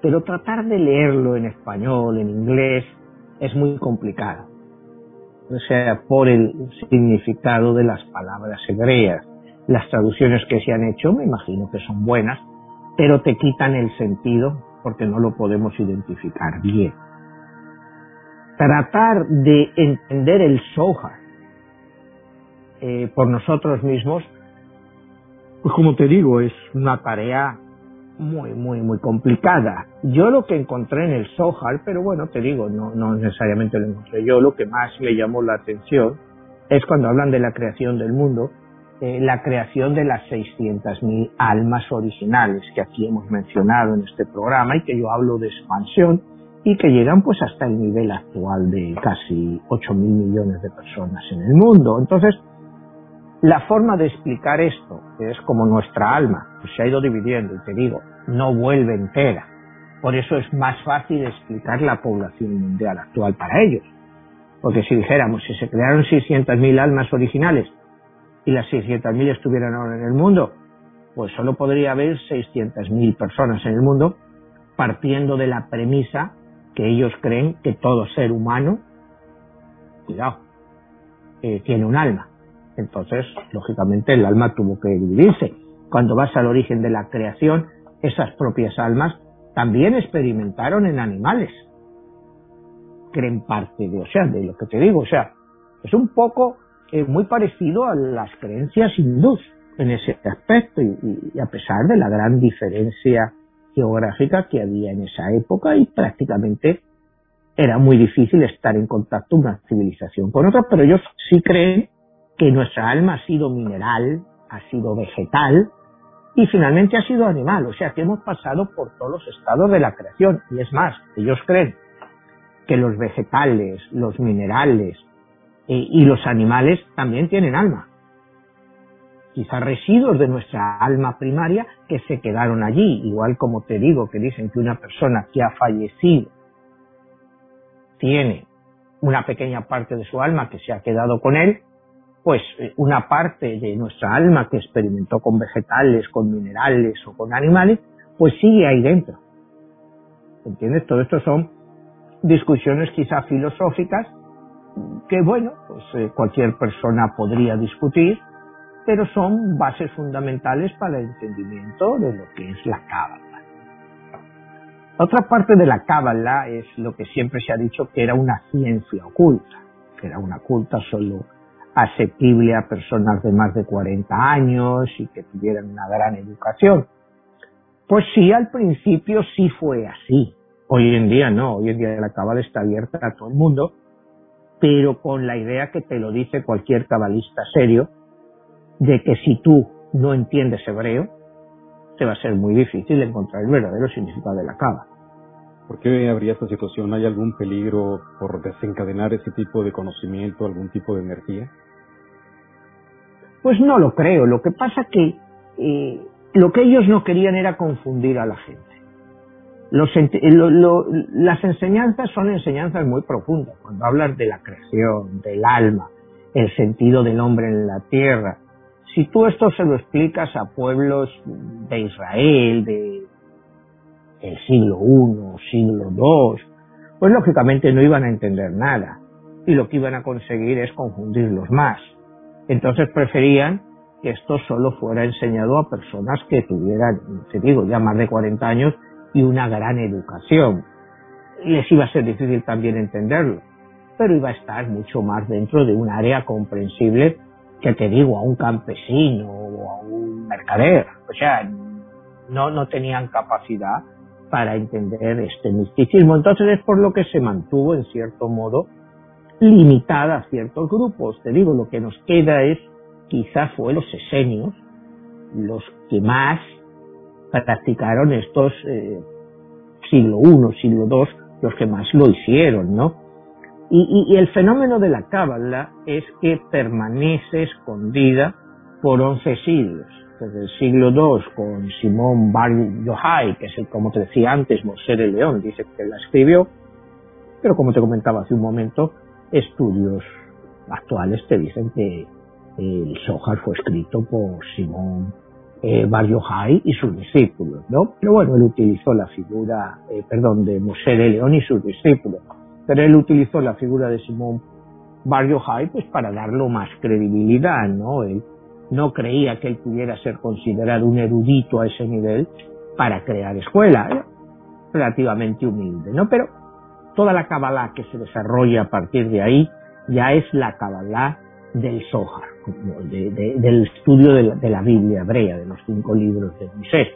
[0.00, 2.84] pero tratar de leerlo en español, en inglés,
[3.40, 4.46] es muy complicado.
[5.50, 6.52] O sea, por el
[6.88, 9.26] significado de las palabras hebreas.
[9.68, 12.38] Las traducciones que se han hecho, me imagino que son buenas,
[12.96, 16.92] pero te quitan el sentido porque no lo podemos identificar bien.
[18.56, 21.18] Tratar de entender el Zohar
[22.80, 24.22] eh, por nosotros mismos,
[25.62, 27.58] pues como te digo, es una tarea
[28.18, 29.86] muy, muy, muy complicada.
[30.02, 33.88] Yo lo que encontré en el Zohar, pero bueno, te digo, no, no necesariamente lo
[33.88, 36.14] encontré yo, lo que más me llamó la atención
[36.68, 38.50] es cuando hablan de la creación del mundo,
[39.00, 44.76] eh, la creación de las 600.000 almas originales que aquí hemos mencionado en este programa
[44.76, 46.22] y que yo hablo de expansión
[46.66, 51.42] y que llegan pues hasta el nivel actual de casi 8.000 millones de personas en
[51.42, 51.96] el mundo.
[52.00, 52.34] Entonces,
[53.42, 57.58] la forma de explicar esto, es como nuestra alma, pues se ha ido dividiendo, y
[57.64, 59.46] te digo, no vuelve entera.
[60.02, 63.84] Por eso es más fácil explicar la población mundial actual para ellos.
[64.60, 67.68] Porque si dijéramos, si se crearon 600.000 almas originales
[68.44, 70.52] y las 600.000 estuvieran ahora en el mundo,
[71.14, 74.16] pues solo podría haber 600.000 personas en el mundo,
[74.74, 76.32] partiendo de la premisa
[76.76, 78.78] que ellos creen que todo ser humano,
[80.04, 80.38] cuidado,
[81.42, 82.28] eh, tiene un alma.
[82.76, 85.54] Entonces, lógicamente, el alma tuvo que dividirse.
[85.90, 87.66] Cuando vas al origen de la creación,
[88.02, 89.16] esas propias almas
[89.54, 91.50] también experimentaron en animales.
[93.12, 95.32] Creen parte de, o sea, de lo que te digo, o sea,
[95.82, 96.58] es un poco
[96.92, 99.40] eh, muy parecido a las creencias hindús
[99.78, 103.32] en ese aspecto y, a pesar de la gran diferencia
[103.76, 106.80] geográfica que había en esa época y prácticamente
[107.56, 111.88] era muy difícil estar en contacto una civilización con otra, pero ellos sí creen
[112.38, 115.70] que nuestra alma ha sido mineral, ha sido vegetal
[116.34, 117.66] y finalmente ha sido animal.
[117.66, 120.42] O sea que hemos pasado por todos los estados de la creación.
[120.50, 121.74] Y es más, ellos creen
[122.66, 124.98] que los vegetales, los minerales
[125.68, 127.85] eh, y los animales también tienen alma.
[129.36, 134.18] Quizás residuos de nuestra alma primaria que se quedaron allí, igual como te digo que
[134.18, 136.30] dicen que una persona que ha fallecido
[137.98, 138.46] tiene
[139.02, 141.58] una pequeña parte de su alma que se ha quedado con él,
[142.24, 147.34] pues eh, una parte de nuestra alma que experimentó con vegetales, con minerales o con
[147.34, 147.78] animales,
[148.16, 149.18] pues sigue ahí dentro.
[150.46, 150.86] ¿Entiendes?
[150.86, 151.50] Todo esto son
[152.22, 154.06] discusiones quizá filosóficas
[155.10, 158.18] que, bueno, pues eh, cualquier persona podría discutir,
[158.86, 163.42] pero son bases fundamentales para el entendimiento de lo que es la cábala.
[164.98, 168.42] Otra parte de la cábala es lo que siempre se ha dicho que era una
[168.50, 169.58] ciencia oculta,
[170.00, 171.26] que era una oculta solo
[171.74, 176.86] asequible a personas de más de 40 años y que tuvieran una gran educación.
[177.86, 180.34] Pues sí, al principio sí fue así.
[180.68, 183.72] Hoy en día no, hoy en día la cabala está abierta a todo el mundo,
[184.60, 187.90] pero con la idea que te lo dice cualquier cabalista serio,
[188.78, 191.08] de que si tú no entiendes hebreo,
[191.98, 194.86] te va a ser muy difícil encontrar el verdadero significado de la cábala.
[195.66, 196.94] ¿Por qué habría esta situación?
[196.94, 201.50] ¿Hay algún peligro por desencadenar ese tipo de conocimiento, algún tipo de energía?
[203.42, 204.26] Pues no lo creo.
[204.26, 205.16] Lo que pasa que
[205.58, 206.00] eh,
[206.34, 208.62] lo que ellos no querían era confundir a la gente.
[209.70, 213.56] las enseñanzas son enseñanzas muy profundas.
[213.62, 215.88] Cuando hablas de la creación, del alma,
[216.34, 218.38] el sentido del hombre en la tierra,
[218.96, 221.10] si tú esto se lo explicas a pueblos
[221.68, 223.02] de Israel, de
[224.22, 226.42] el siglo I, siglo II,
[226.98, 228.98] pues lógicamente no iban a entender nada
[229.46, 231.78] y lo que iban a conseguir es confundirlos más.
[232.48, 233.60] Entonces preferían
[234.02, 236.98] que esto solo fuera enseñado a personas que tuvieran,
[237.30, 238.74] te digo, ya más de 40 años
[239.12, 240.64] y una gran educación.
[241.44, 243.42] Les iba a ser difícil también entenderlo,
[243.98, 247.18] pero iba a estar mucho más dentro de un área comprensible
[247.60, 250.86] que te digo, a un campesino o a un mercader.
[251.08, 251.48] O sea,
[252.28, 253.82] no, no tenían capacidad
[254.30, 256.16] para entender este misticismo.
[256.16, 258.66] Entonces es por lo que se mantuvo, en cierto modo,
[259.40, 261.20] limitada a ciertos grupos.
[261.22, 262.58] Te digo, lo que nos queda es,
[263.08, 264.54] quizás fue los esenios,
[265.34, 266.40] los que más
[267.30, 269.00] practicaron estos eh,
[269.90, 271.08] siglo I, siglo II,
[271.42, 273.05] los que más lo hicieron, ¿no?
[273.70, 278.34] Y, el fenómeno de la cábala es que permanece escondida
[278.80, 279.86] por 11 siglos.
[280.20, 282.50] Desde el siglo II con Simón Bar
[282.84, 286.48] Yochai, que es el, como te decía antes, Mosé de León, dice que la escribió,
[287.42, 288.92] pero como te comentaba hace un momento,
[289.30, 290.02] estudios
[290.68, 292.06] actuales te dicen que
[292.58, 295.12] el Zohar fue escrito por Simón
[295.62, 297.94] eh, Bar Yochai y sus discípulos, ¿no?
[298.00, 302.20] Pero bueno, él utilizó la figura, eh, perdón, de Mosé de León y sus discípulos,
[302.66, 304.40] pero él utilizó la figura de Simón
[305.04, 308.02] Bar Yochai pues para darlo más credibilidad, ¿no?
[308.02, 308.22] Él
[308.70, 312.26] no creía que él pudiera ser considerado un erudito a ese nivel
[312.76, 314.04] para crear escuela,
[314.72, 316.08] relativamente humilde, ¿no?
[316.08, 316.28] Pero
[316.96, 319.48] toda la Kabbalah que se desarrolla a partir de ahí
[319.88, 321.18] ya es la Kabbalah
[321.54, 326.88] del Zohar, del estudio de la, Biblia hebrea, de los cinco libros de Moisés.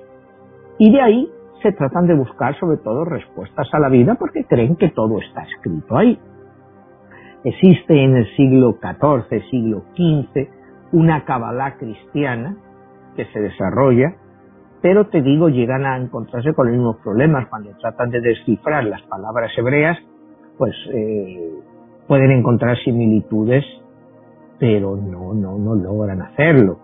[0.79, 1.31] Y de ahí
[1.63, 5.43] se tratan de buscar sobre todo respuestas a la vida porque creen que todo está
[5.43, 6.19] escrito ahí.
[7.45, 10.49] Existe en el siglo XIV, siglo XV,
[10.93, 12.57] una Kabbalah cristiana
[13.17, 14.15] que se desarrolla,
[14.83, 19.03] pero te digo, llegan a encontrarse con los mismos problemas cuando tratan de descifrar las
[19.03, 19.99] palabras hebreas,
[20.59, 21.51] pues eh,
[22.07, 23.65] pueden encontrar similitudes,
[24.59, 26.79] pero no, no, no logran hacerlo.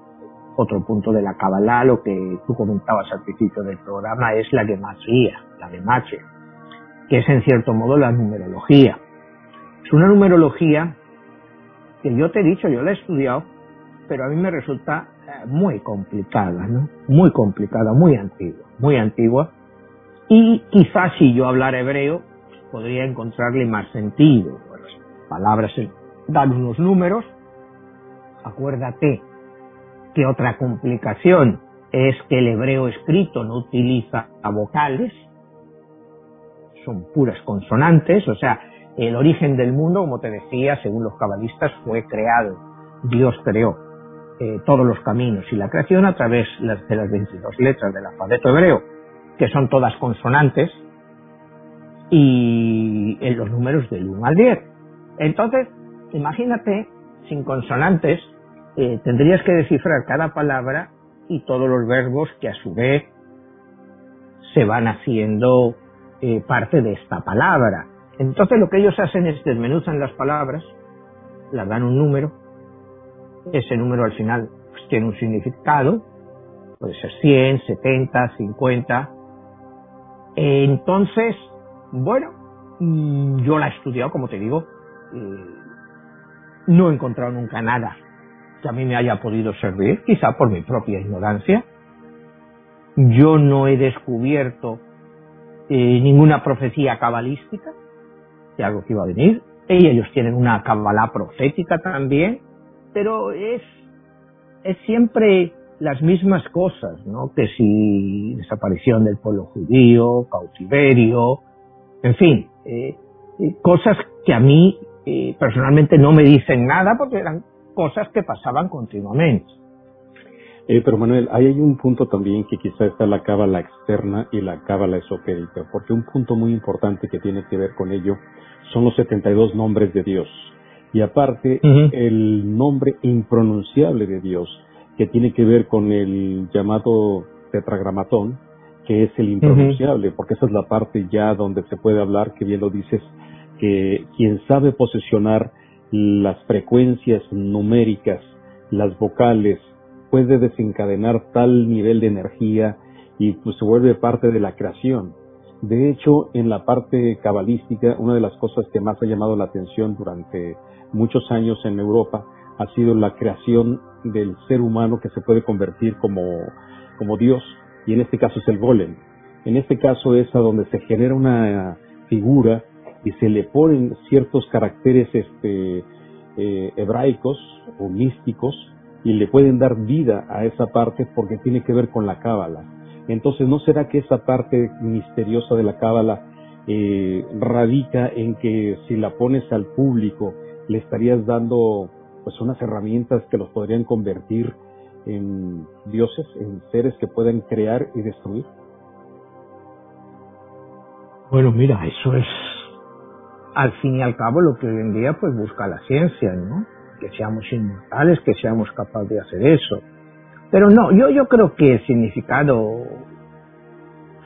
[0.59, 4.65] Otro punto de la Kabbalah, lo que tú comentabas al principio del programa, es la
[4.65, 6.19] gematría, la gemache,
[7.11, 8.99] que es en cierto modo la numerología.
[9.85, 10.97] Es una numerología
[12.03, 13.45] que yo te he dicho, yo la he estudiado,
[14.09, 16.89] pero a mí me resulta eh, muy complicada, ¿no?
[17.07, 19.51] Muy complicada, muy antigua, muy antigua.
[20.29, 22.23] Y quizás si yo hablara hebreo,
[22.73, 24.59] podría encontrarle más sentido.
[24.71, 25.71] las palabras
[26.29, 27.27] dan unos números.
[28.43, 29.21] Acuérdate
[30.17, 31.61] que otra complicación
[31.93, 35.13] es que el hebreo escrito no utiliza vocales,
[36.87, 38.59] son puras consonantes, o sea,
[38.97, 42.57] el origen del mundo, como te decía, según los cabalistas, fue creado.
[43.03, 43.77] Dios creó
[44.41, 48.49] eh, todos los caminos y la creación a través de las 22 letras del alfabeto
[48.49, 48.83] hebreo,
[49.37, 50.71] que son todas consonantes,
[52.09, 54.59] y en los números del 1 al 10.
[55.19, 55.69] Entonces,
[56.15, 56.89] imagínate,
[57.29, 58.19] sin consonantes,
[58.77, 60.91] eh, tendrías que descifrar cada palabra
[61.29, 63.05] y todos los verbos que a su vez
[64.53, 65.75] se van haciendo
[66.21, 67.87] eh, parte de esta palabra.
[68.19, 70.63] Entonces lo que ellos hacen es desmenuzan las palabras,
[71.53, 72.33] las dan un número,
[73.53, 76.05] ese número al final pues, tiene un significado,
[76.79, 79.11] puede ser 100, 70, 50.
[80.37, 81.35] Entonces,
[81.93, 82.31] bueno,
[82.79, 84.65] mm, yo la he estudiado, como te digo,
[86.67, 87.97] no he encontrado nunca nada
[88.63, 91.65] que a mí me haya podido servir, quizá por mi propia ignorancia.
[92.97, 94.79] Yo no he descubierto
[95.69, 97.73] eh, ninguna profecía cabalística
[98.57, 99.43] de algo que iba a venir.
[99.69, 102.41] Ellos tienen una cabalá profética también,
[102.93, 103.63] pero es,
[104.65, 107.33] es siempre las mismas cosas, ¿no?
[107.35, 111.41] Que si desaparición del pueblo judío, cautiverio,
[112.03, 112.97] en fin, eh,
[113.41, 117.45] eh, cosas que a mí eh, personalmente no me dicen nada porque eran
[117.77, 119.47] cosas que pasaban continuamente.
[120.67, 124.65] pero Manuel, ahí hay un punto también que quizá está la cábala externa y la
[124.65, 128.17] cábala esotérica, porque un punto muy importante que tiene que ver con ello
[128.73, 130.27] son los 72 nombres de Dios.
[130.93, 134.49] Y aparte, el nombre impronunciable de Dios,
[134.97, 138.39] que tiene que ver con el llamado tetragramatón,
[138.87, 142.45] que es el impronunciable, porque esa es la parte ya donde se puede hablar, que
[142.45, 143.03] bien lo dices,
[143.59, 145.51] que quien sabe posesionar
[145.91, 148.21] las frecuencias numéricas,
[148.71, 149.61] las vocales,
[150.11, 152.77] puede desencadenar tal nivel de energía
[153.19, 155.15] y pues se vuelve parte de la creación.
[155.63, 159.45] De hecho, en la parte cabalística, una de las cosas que más ha llamado la
[159.45, 160.57] atención durante
[160.93, 162.25] muchos años en Europa
[162.59, 166.23] ha sido la creación del ser humano que se puede convertir como,
[166.99, 167.43] como Dios,
[167.87, 168.97] y en este caso es el golem.
[169.45, 172.65] En este caso es a donde se genera una figura
[173.07, 175.85] y se le ponen ciertos caracteres este,
[176.37, 177.39] eh, hebraicos
[177.79, 178.53] o místicos
[179.05, 182.65] y le pueden dar vida a esa parte porque tiene que ver con la cábala.
[183.07, 186.27] Entonces, ¿no será que esa parte misteriosa de la cábala
[186.67, 190.35] eh, radica en que si la pones al público
[190.67, 191.89] le estarías dando
[192.25, 194.53] pues unas herramientas que los podrían convertir
[195.07, 198.45] en dioses, en seres que pueden crear y destruir?
[201.31, 202.27] Bueno, mira, eso es
[203.57, 206.67] al fin y al cabo lo que hoy en día pues busca la ciencia, ¿no?
[207.01, 209.83] Que seamos inmortales, que seamos capaces de hacer eso.
[210.51, 212.85] Pero no, yo, yo creo que el significado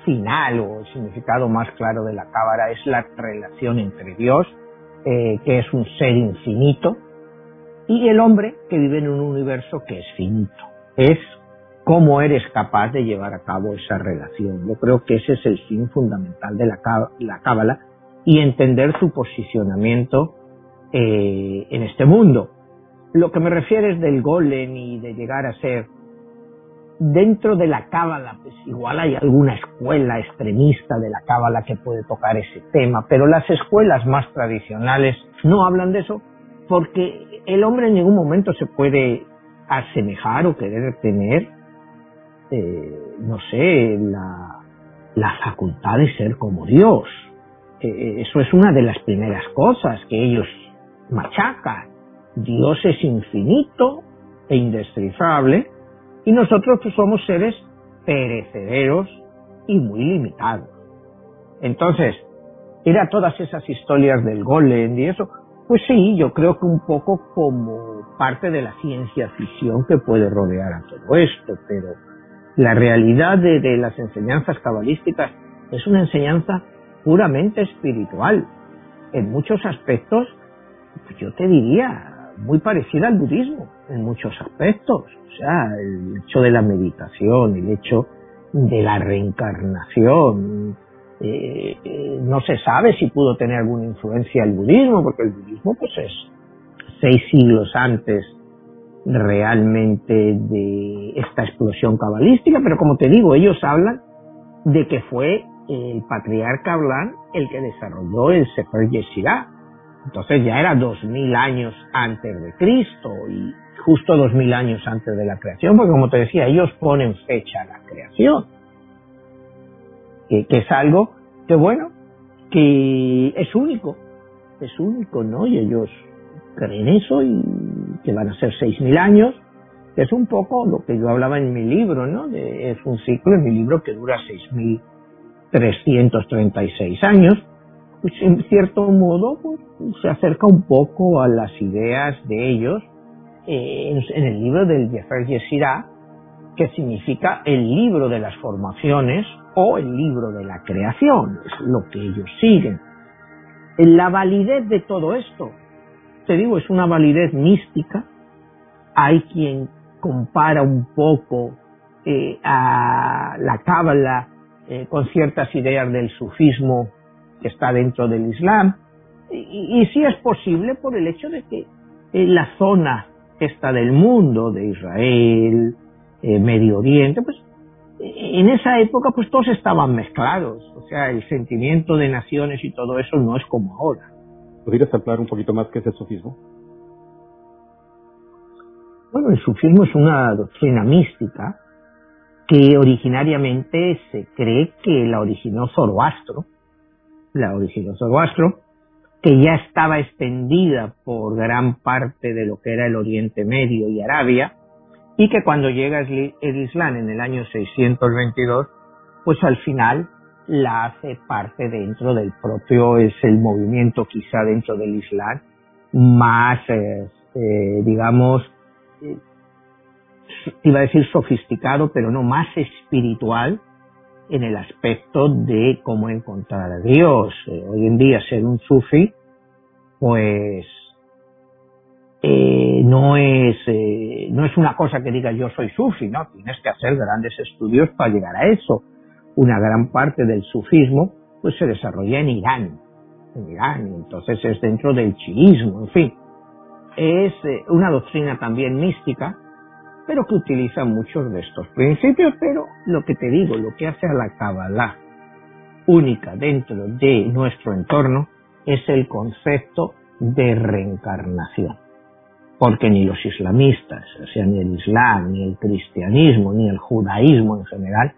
[0.05, 4.49] final o el significado más claro de la cábala es la relación entre Dios,
[5.05, 6.97] eh, que es un ser infinito,
[7.87, 10.65] y el hombre que vive en un universo que es finito.
[10.97, 11.19] Es
[11.85, 14.67] cómo eres capaz de llevar a cabo esa relación.
[14.67, 16.81] Yo creo que ese es el fin fundamental de la,
[17.21, 17.79] la cábala
[18.25, 20.35] y entender su posicionamiento
[20.93, 22.51] eh, en este mundo.
[23.13, 25.87] Lo que me refiere es del golem y de llegar a ser
[27.01, 32.03] dentro de la cábala, pues igual hay alguna escuela extremista de la cábala que puede
[32.05, 36.21] tocar ese tema, pero las escuelas más tradicionales no hablan de eso
[36.69, 39.25] porque el hombre en ningún momento se puede
[39.67, 41.49] asemejar o querer tener,
[42.51, 44.59] eh, no sé, la,
[45.15, 47.09] la facultad de ser como Dios.
[47.81, 50.47] Eh, eso es una de las primeras cosas que ellos
[51.11, 51.89] machacan.
[52.37, 54.03] Dios es infinito
[54.49, 55.67] e indescifrable
[56.25, 57.55] y nosotros pues, somos seres
[58.05, 59.09] perecederos
[59.67, 60.69] y muy limitados.
[61.63, 62.15] Entonces,
[62.85, 65.29] era todas esas historias del golem y eso,
[65.69, 70.29] pues sí, yo creo que un poco como parte de la ciencia ficción que puede
[70.29, 71.89] rodear a todo esto, pero
[72.57, 75.31] la realidad de, de las enseñanzas cabalísticas
[75.71, 76.63] es una enseñanza
[77.05, 78.47] puramente espiritual.
[79.13, 80.29] En muchos aspectos,
[81.07, 85.05] pues yo te diría, muy parecida al budismo, en muchos aspectos.
[85.05, 88.07] O sea, el hecho de la meditación, el hecho
[88.53, 90.77] de la reencarnación.
[91.23, 91.77] Eh,
[92.23, 96.13] no se sabe si pudo tener alguna influencia el budismo, porque el budismo pues es
[97.01, 98.25] seis siglos antes
[99.05, 104.03] realmente de esta explosión cabalística, pero como te digo, ellos hablan
[104.65, 109.49] de que fue el patriarca Blan el que desarrolló el Sefer Yeshirah.
[110.07, 113.55] Entonces ya era dos mil años antes de Cristo y
[113.85, 117.63] justo dos mil años antes de la creación, porque como te decía, ellos ponen fecha
[117.63, 118.47] a la creación,
[120.29, 121.13] que, es algo
[121.47, 121.91] que bueno,
[122.51, 123.97] que es único,
[124.61, 125.47] es único, ¿no?
[125.47, 125.89] Y ellos
[126.57, 127.43] creen eso y
[128.05, 129.35] que van a ser seis mil años,
[129.95, 132.27] que es un poco lo que yo hablaba en mi libro, ¿no?
[132.35, 134.81] es un ciclo en mi libro que dura seis mil
[135.51, 137.35] 336 años,
[138.03, 139.61] pues en cierto modo pues,
[140.03, 142.83] se acerca un poco a las ideas de ellos
[143.47, 145.87] eh, en, el libro del Jefer Yesirá,
[146.57, 151.89] que significa el libro de las formaciones o el libro de la creación, es lo
[151.91, 152.81] que ellos siguen.
[153.79, 155.53] La validez de todo esto,
[156.27, 158.05] te digo, es una validez mística.
[158.95, 159.69] Hay quien
[160.01, 161.57] compara un poco
[162.05, 164.29] eh, a la cábala
[164.71, 166.91] eh, con ciertas ideas del sufismo
[167.43, 168.77] que está dentro del Islam.
[169.33, 171.67] Y, si es posible por el hecho de que
[172.13, 173.07] la zona
[173.41, 175.75] esta del mundo, de Israel,
[176.23, 177.37] eh, Medio Oriente, pues
[177.99, 180.63] en esa época pues todos estaban mezclados.
[180.77, 184.13] O sea, el sentimiento de naciones y todo eso no es como ahora.
[184.65, 186.37] ¿Podrías hablar un poquito más qué es el sufismo?
[189.13, 191.59] Bueno, el sufismo es una doctrina mística
[192.51, 196.47] que originariamente se cree que la originó Zoroastro,
[197.33, 198.59] la originó Zoroastro,
[199.23, 204.03] que ya estaba extendida por gran parte de lo que era el Oriente Medio y
[204.03, 204.55] Arabia,
[205.17, 208.67] y que cuando llega el Islam en el año 622,
[209.25, 210.09] pues al final
[210.49, 215.41] la hace parte dentro del propio, es el movimiento quizá dentro del Islam
[215.93, 218.43] más, eh, digamos,
[220.63, 223.61] iba a decir sofisticado, pero no más espiritual
[224.31, 227.35] en el aspecto de cómo encontrar a Dios.
[227.49, 229.13] Eh, hoy en día ser un sufi,
[229.99, 230.67] pues
[232.23, 236.57] eh, no es eh, no es una cosa que diga yo soy sufi, no, tienes
[236.63, 238.83] que hacer grandes estudios para llegar a eso.
[239.37, 241.13] Una gran parte del sufismo
[241.43, 242.81] pues se desarrolla en Irán,
[243.49, 246.15] Irán, entonces es dentro del chiismo, en fin.
[246.97, 247.33] Es
[247.69, 249.39] una doctrina también mística
[250.11, 254.09] pero que utiliza muchos de estos principios, pero lo que te digo, lo que hace
[254.09, 254.97] a la Kabbalah
[255.87, 258.27] única dentro de nuestro entorno
[258.67, 261.77] es el concepto de reencarnación.
[262.59, 267.59] Porque ni los islamistas, o sea, ni el islam, ni el cristianismo, ni el judaísmo
[267.59, 268.13] en general,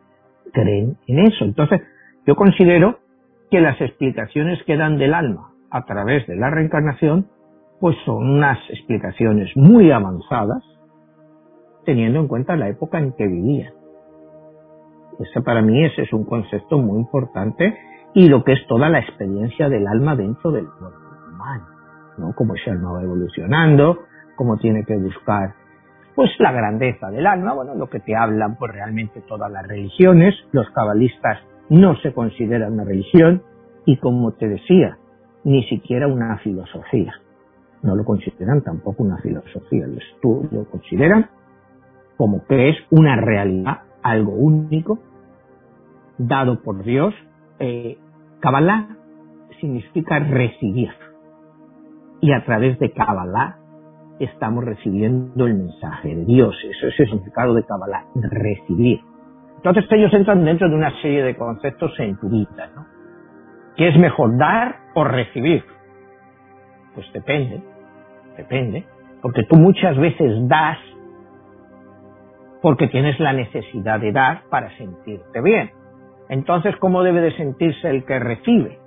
[0.50, 1.44] creen en eso.
[1.44, 1.82] Entonces,
[2.26, 3.00] yo considero
[3.50, 7.26] que las explicaciones que dan del alma a través de la reencarnación,
[7.80, 10.64] pues son unas explicaciones muy avanzadas,
[11.84, 13.72] teniendo en cuenta la época en que vivía.
[15.18, 17.76] Ese para mí ese es un concepto muy importante
[18.14, 20.98] y lo que es toda la experiencia del alma dentro del cuerpo
[21.32, 21.66] humano,
[22.18, 22.34] ¿no?
[22.34, 23.98] Cómo ese alma va evolucionando,
[24.36, 25.54] cómo tiene que buscar
[26.14, 30.34] pues la grandeza del alma, bueno, lo que te hablan pues realmente todas las religiones,
[30.52, 31.38] los cabalistas
[31.70, 33.42] no se considera una religión
[33.86, 34.98] y como te decía,
[35.44, 37.14] ni siquiera una filosofía.
[37.82, 41.30] No lo consideran tampoco una filosofía, lo consideran
[42.16, 44.98] como que es una realidad, algo único,
[46.18, 47.14] dado por Dios.
[47.58, 47.98] Eh,
[48.40, 48.88] Kabbalah
[49.60, 50.90] significa recibir.
[52.20, 53.58] Y a través de Kabbalah
[54.18, 56.54] estamos recibiendo el mensaje de Dios.
[56.64, 59.00] Eso es el significado de Kabbalah, recibir.
[59.56, 62.86] Entonces ellos entran dentro de una serie de conceptos en ¿no?
[63.76, 65.64] ¿Qué es mejor, dar o recibir?
[66.94, 67.62] Pues depende,
[68.36, 68.84] depende.
[69.22, 70.78] Porque tú muchas veces das
[72.62, 75.72] porque tienes la necesidad de dar para sentirte bien.
[76.28, 78.78] Entonces, ¿cómo debe de sentirse el que recibe?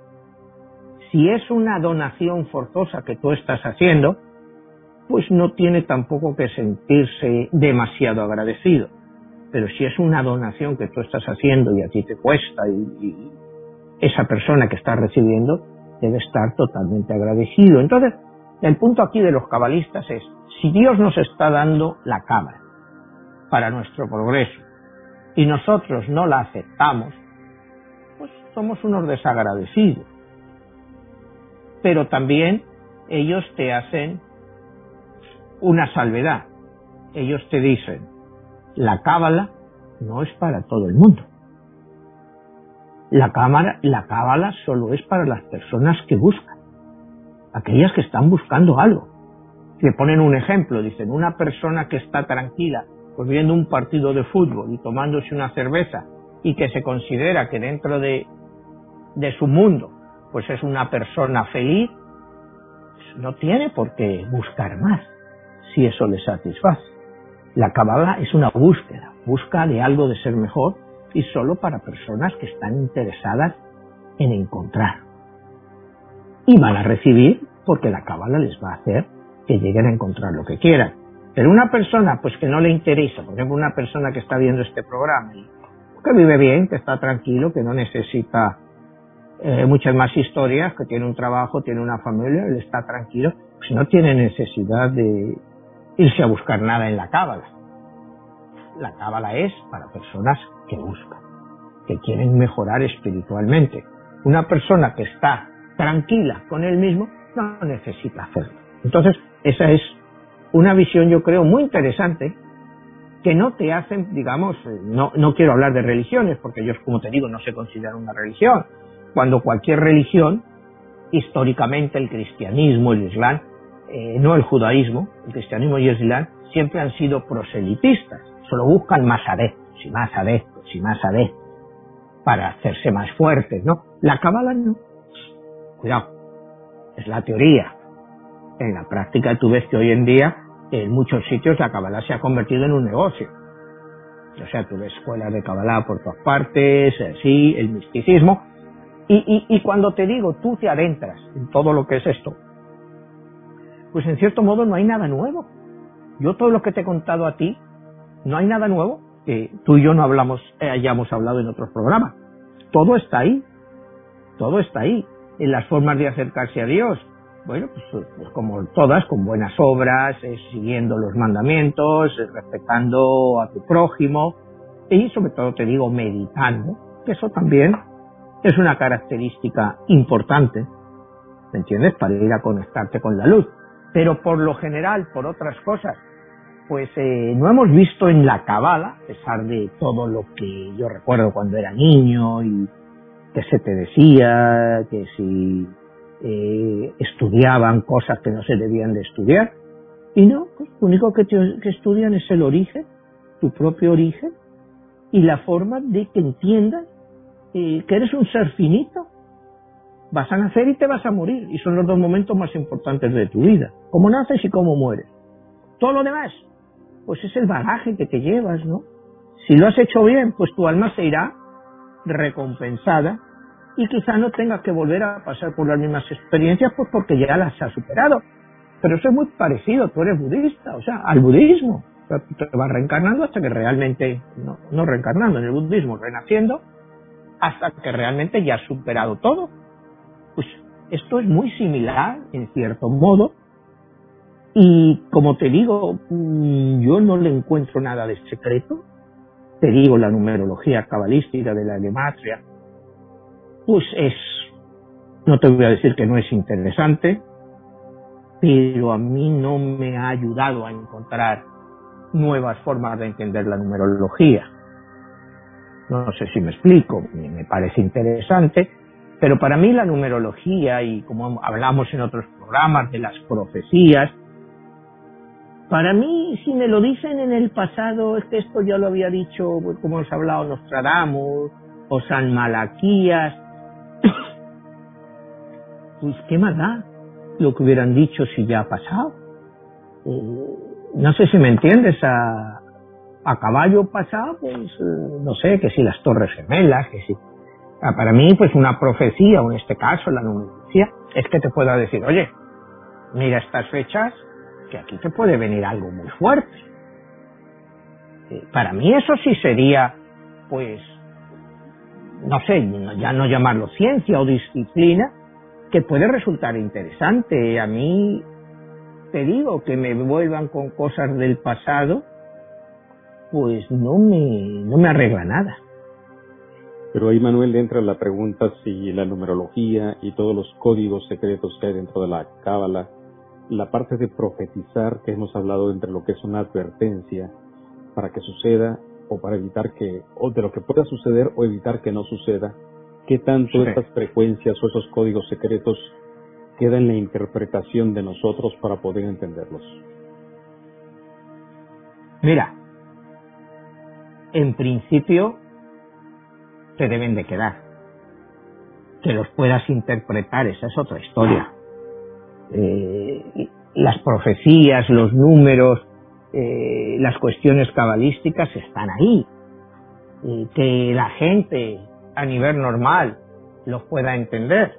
[1.12, 4.16] Si es una donación forzosa que tú estás haciendo,
[5.08, 8.88] pues no tiene tampoco que sentirse demasiado agradecido.
[9.52, 13.30] Pero si es una donación que tú estás haciendo y a ti te cuesta y,
[13.98, 15.64] esa persona que está recibiendo
[16.02, 17.80] debe estar totalmente agradecido.
[17.80, 18.12] Entonces,
[18.60, 20.22] el punto aquí de los cabalistas es,
[20.60, 22.65] si Dios nos está dando la cámara
[23.50, 24.66] para nuestro progreso
[25.36, 27.14] y nosotros no la aceptamos,
[28.18, 30.06] pues somos unos desagradecidos.
[31.82, 32.64] Pero también
[33.08, 34.20] ellos te hacen
[35.60, 36.46] una salvedad.
[37.14, 38.08] Ellos te dicen,
[38.74, 39.50] la cábala
[40.00, 41.22] no es para todo el mundo.
[43.10, 46.58] La, cámara, la cábala solo es para las personas que buscan,
[47.52, 49.08] aquellas que están buscando algo.
[49.80, 52.84] Le ponen un ejemplo, dicen, una persona que está tranquila,
[53.16, 56.04] pues viendo un partido de fútbol y tomándose una cerveza
[56.42, 58.26] y que se considera que dentro de,
[59.14, 59.90] de su mundo
[60.32, 61.90] pues es una persona feliz,
[63.16, 65.00] no tiene por qué buscar más
[65.74, 66.82] si eso le satisface.
[67.54, 70.74] La Kabbalah es una búsqueda, busca de algo de ser mejor
[71.14, 73.54] y solo para personas que están interesadas
[74.18, 75.00] en encontrar.
[76.46, 79.06] Y van a recibir porque la Kabbalah les va a hacer
[79.46, 81.05] que lleguen a encontrar lo que quieran.
[81.36, 84.62] Pero una persona pues que no le interesa, por ejemplo una persona que está viendo
[84.62, 85.32] este programa
[86.02, 88.58] que vive bien, que está tranquilo, que no necesita
[89.42, 93.70] eh, muchas más historias, que tiene un trabajo, tiene una familia, él está tranquilo, pues
[93.72, 95.36] no tiene necesidad de
[95.98, 97.44] irse a buscar nada en la cábala.
[98.78, 101.18] La cábala es para personas que buscan,
[101.86, 103.84] que quieren mejorar espiritualmente.
[104.24, 108.54] Una persona que está tranquila con él mismo no necesita hacerlo.
[108.84, 109.82] Entonces, esa es
[110.56, 112.34] una visión, yo creo, muy interesante
[113.22, 117.00] que no te hacen, digamos, eh, no, no quiero hablar de religiones, porque ellos, como
[117.00, 118.64] te digo, no se consideran una religión,
[119.12, 120.42] cuando cualquier religión,
[121.12, 123.40] históricamente el cristianismo, el islam,
[123.90, 129.04] eh, no el judaísmo, el cristianismo y el islam, siempre han sido proselitistas, solo buscan
[129.04, 131.42] más adeptos y más adeptos y más adeptos
[132.24, 133.84] para hacerse más fuertes, ¿no?
[134.00, 134.74] La cábala no.
[135.80, 136.08] Cuidado,
[136.96, 137.74] es la teoría.
[138.58, 142.12] En la práctica tú ves que hoy en día en muchos sitios la cábala se
[142.12, 143.28] ha convertido en un negocio.
[144.42, 148.42] O sea, tú ves escuelas de cábala por todas partes, sí, el misticismo.
[149.08, 152.34] Y, y, y cuando te digo, tú te adentras en todo lo que es esto,
[153.92, 155.46] pues en cierto modo no hay nada nuevo.
[156.18, 157.56] Yo todo lo que te he contado a ti,
[158.24, 161.70] no hay nada nuevo que tú y yo no hablamos, eh, hayamos hablado en otros
[161.70, 162.14] programas.
[162.72, 163.42] Todo está ahí.
[164.38, 165.04] Todo está ahí.
[165.38, 166.98] En las formas de acercarse a Dios.
[167.46, 173.52] Bueno, pues, pues como todas, con buenas obras, eh, siguiendo los mandamientos, eh, respetando a
[173.52, 174.34] tu prójimo
[174.90, 177.76] y sobre todo te digo meditando, que eso también
[178.42, 180.66] es una característica importante,
[181.52, 181.94] ¿me entiendes?
[181.94, 183.46] Para ir a conectarte con la luz
[183.96, 185.96] pero por lo general, por otras cosas,
[186.68, 190.86] pues eh, no hemos visto en la cabala, a pesar de todo lo que yo
[190.86, 192.68] recuerdo cuando era niño y
[193.32, 195.66] que se te decía, que si
[196.22, 199.52] eh, estudiaban cosas que no se debían de estudiar,
[200.14, 201.26] y no, pues lo único que,
[201.68, 202.86] estudian es el origen,
[203.40, 204.32] tu propio origen,
[205.12, 206.86] y la forma de que entiendas
[207.54, 209.06] eh, que eres un ser finito,
[210.12, 211.48] Vas a nacer y te vas a morir.
[211.50, 213.72] Y son los dos momentos más importantes de tu vida.
[213.90, 215.06] Cómo naces y cómo mueres.
[215.78, 216.32] Todo lo demás,
[217.04, 218.82] pues es el bagaje que te llevas, ¿no?
[219.46, 221.34] Si lo has hecho bien, pues tu alma se irá
[222.04, 223.20] recompensada
[223.76, 227.36] y quizá no tengas que volver a pasar por las mismas experiencias, pues porque ya
[227.36, 228.22] las has superado.
[228.80, 231.84] Pero eso es muy parecido, tú eres budista, o sea, al budismo.
[232.08, 236.62] Te vas reencarnando hasta que realmente, no, no reencarnando en el budismo, renaciendo,
[237.40, 239.50] hasta que realmente ya has superado todo.
[240.34, 240.46] Pues
[240.90, 243.32] esto es muy similar, en cierto modo,
[244.58, 248.84] y como te digo, mm, yo no le encuentro nada de secreto.
[249.60, 252.40] Te digo, la numerología cabalística de la gematria
[253.66, 254.14] pues es,
[255.26, 257.20] no te voy a decir que no es interesante,
[258.40, 261.42] pero a mí no me ha ayudado a encontrar
[262.12, 264.48] nuevas formas de entender la numerología.
[265.88, 268.70] No sé si me explico, me parece interesante,
[269.20, 274.10] pero para mí la numerología, y como hablamos en otros programas de las profecías,
[275.68, 279.10] para mí, si me lo dicen en el pasado, es que esto ya lo había
[279.10, 281.50] dicho, pues, como hemos hablado, Nostradamus
[281.88, 283.34] o San Malaquías,
[286.00, 286.84] pues qué más da
[287.38, 289.12] lo que hubieran dicho si ya ha pasado.
[290.04, 290.56] Eh,
[290.94, 292.60] no sé si me entiendes, a,
[293.24, 297.14] a caballo pasado, pues eh, no sé, que si las torres gemelas, que si...
[297.82, 301.50] Ah, para mí, pues una profecía, o en este caso la numerología, es que te
[301.50, 302.30] pueda decir, oye,
[303.14, 304.14] mira estas fechas,
[304.70, 306.56] que aquí te puede venir algo muy fuerte.
[308.30, 309.94] Eh, para mí eso sí sería,
[310.48, 310.80] pues,
[312.22, 312.66] no sé,
[312.96, 315.12] ya no llamarlo ciencia o disciplina,
[315.70, 317.60] que puede resultar interesante.
[317.60, 318.22] A mí,
[319.12, 322.02] te digo, que me vuelvan con cosas del pasado,
[323.32, 325.56] pues no me, no me arregla nada.
[326.92, 331.66] Pero ahí, Manuel, entra la pregunta si la numerología y todos los códigos secretos que
[331.66, 332.88] hay dentro de la cábala
[333.48, 337.30] la parte de profetizar que hemos hablado entre lo que es una advertencia
[337.94, 341.80] para que suceda o para evitar que, o de lo que pueda suceder o evitar
[341.80, 342.54] que no suceda,
[343.06, 345.78] ¿qué tanto estas frecuencias o esos códigos secretos
[346.58, 349.62] quedan en la interpretación de nosotros para poder entenderlos?
[352.22, 352.54] Mira,
[354.32, 355.38] en principio
[356.76, 357.62] te deben de quedar.
[359.02, 361.52] Que los puedas interpretar, esa es otra historia
[362.52, 365.80] eh, las profecías, los números,
[366.32, 369.26] eh, las cuestiones cabalísticas están ahí.
[370.54, 371.78] que la gente
[372.16, 373.18] a nivel normal
[373.66, 374.72] los pueda entender,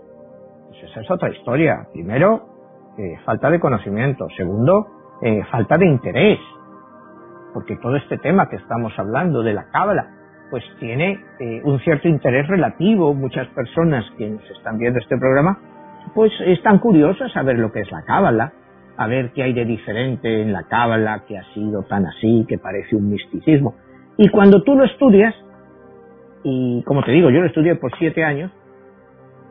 [0.67, 1.88] pues esa es otra historia.
[1.93, 2.49] Primero,
[2.97, 4.27] eh, falta de conocimiento.
[4.35, 4.88] Segundo,
[5.21, 6.39] eh, falta de interés.
[7.53, 10.07] Porque todo este tema que estamos hablando de la cábala,
[10.49, 11.19] pues tiene
[11.63, 13.13] un cierto interés relativo.
[13.13, 15.59] Muchas personas que nos están viendo este programa
[16.13, 18.53] pues están curiosos a ver lo que es la cábala,
[18.97, 22.57] a ver qué hay de diferente en la cábala, que ha sido tan así, que
[22.57, 23.75] parece un misticismo.
[24.17, 25.35] Y cuando tú lo estudias,
[26.43, 28.51] y como te digo, yo lo estudié por siete años,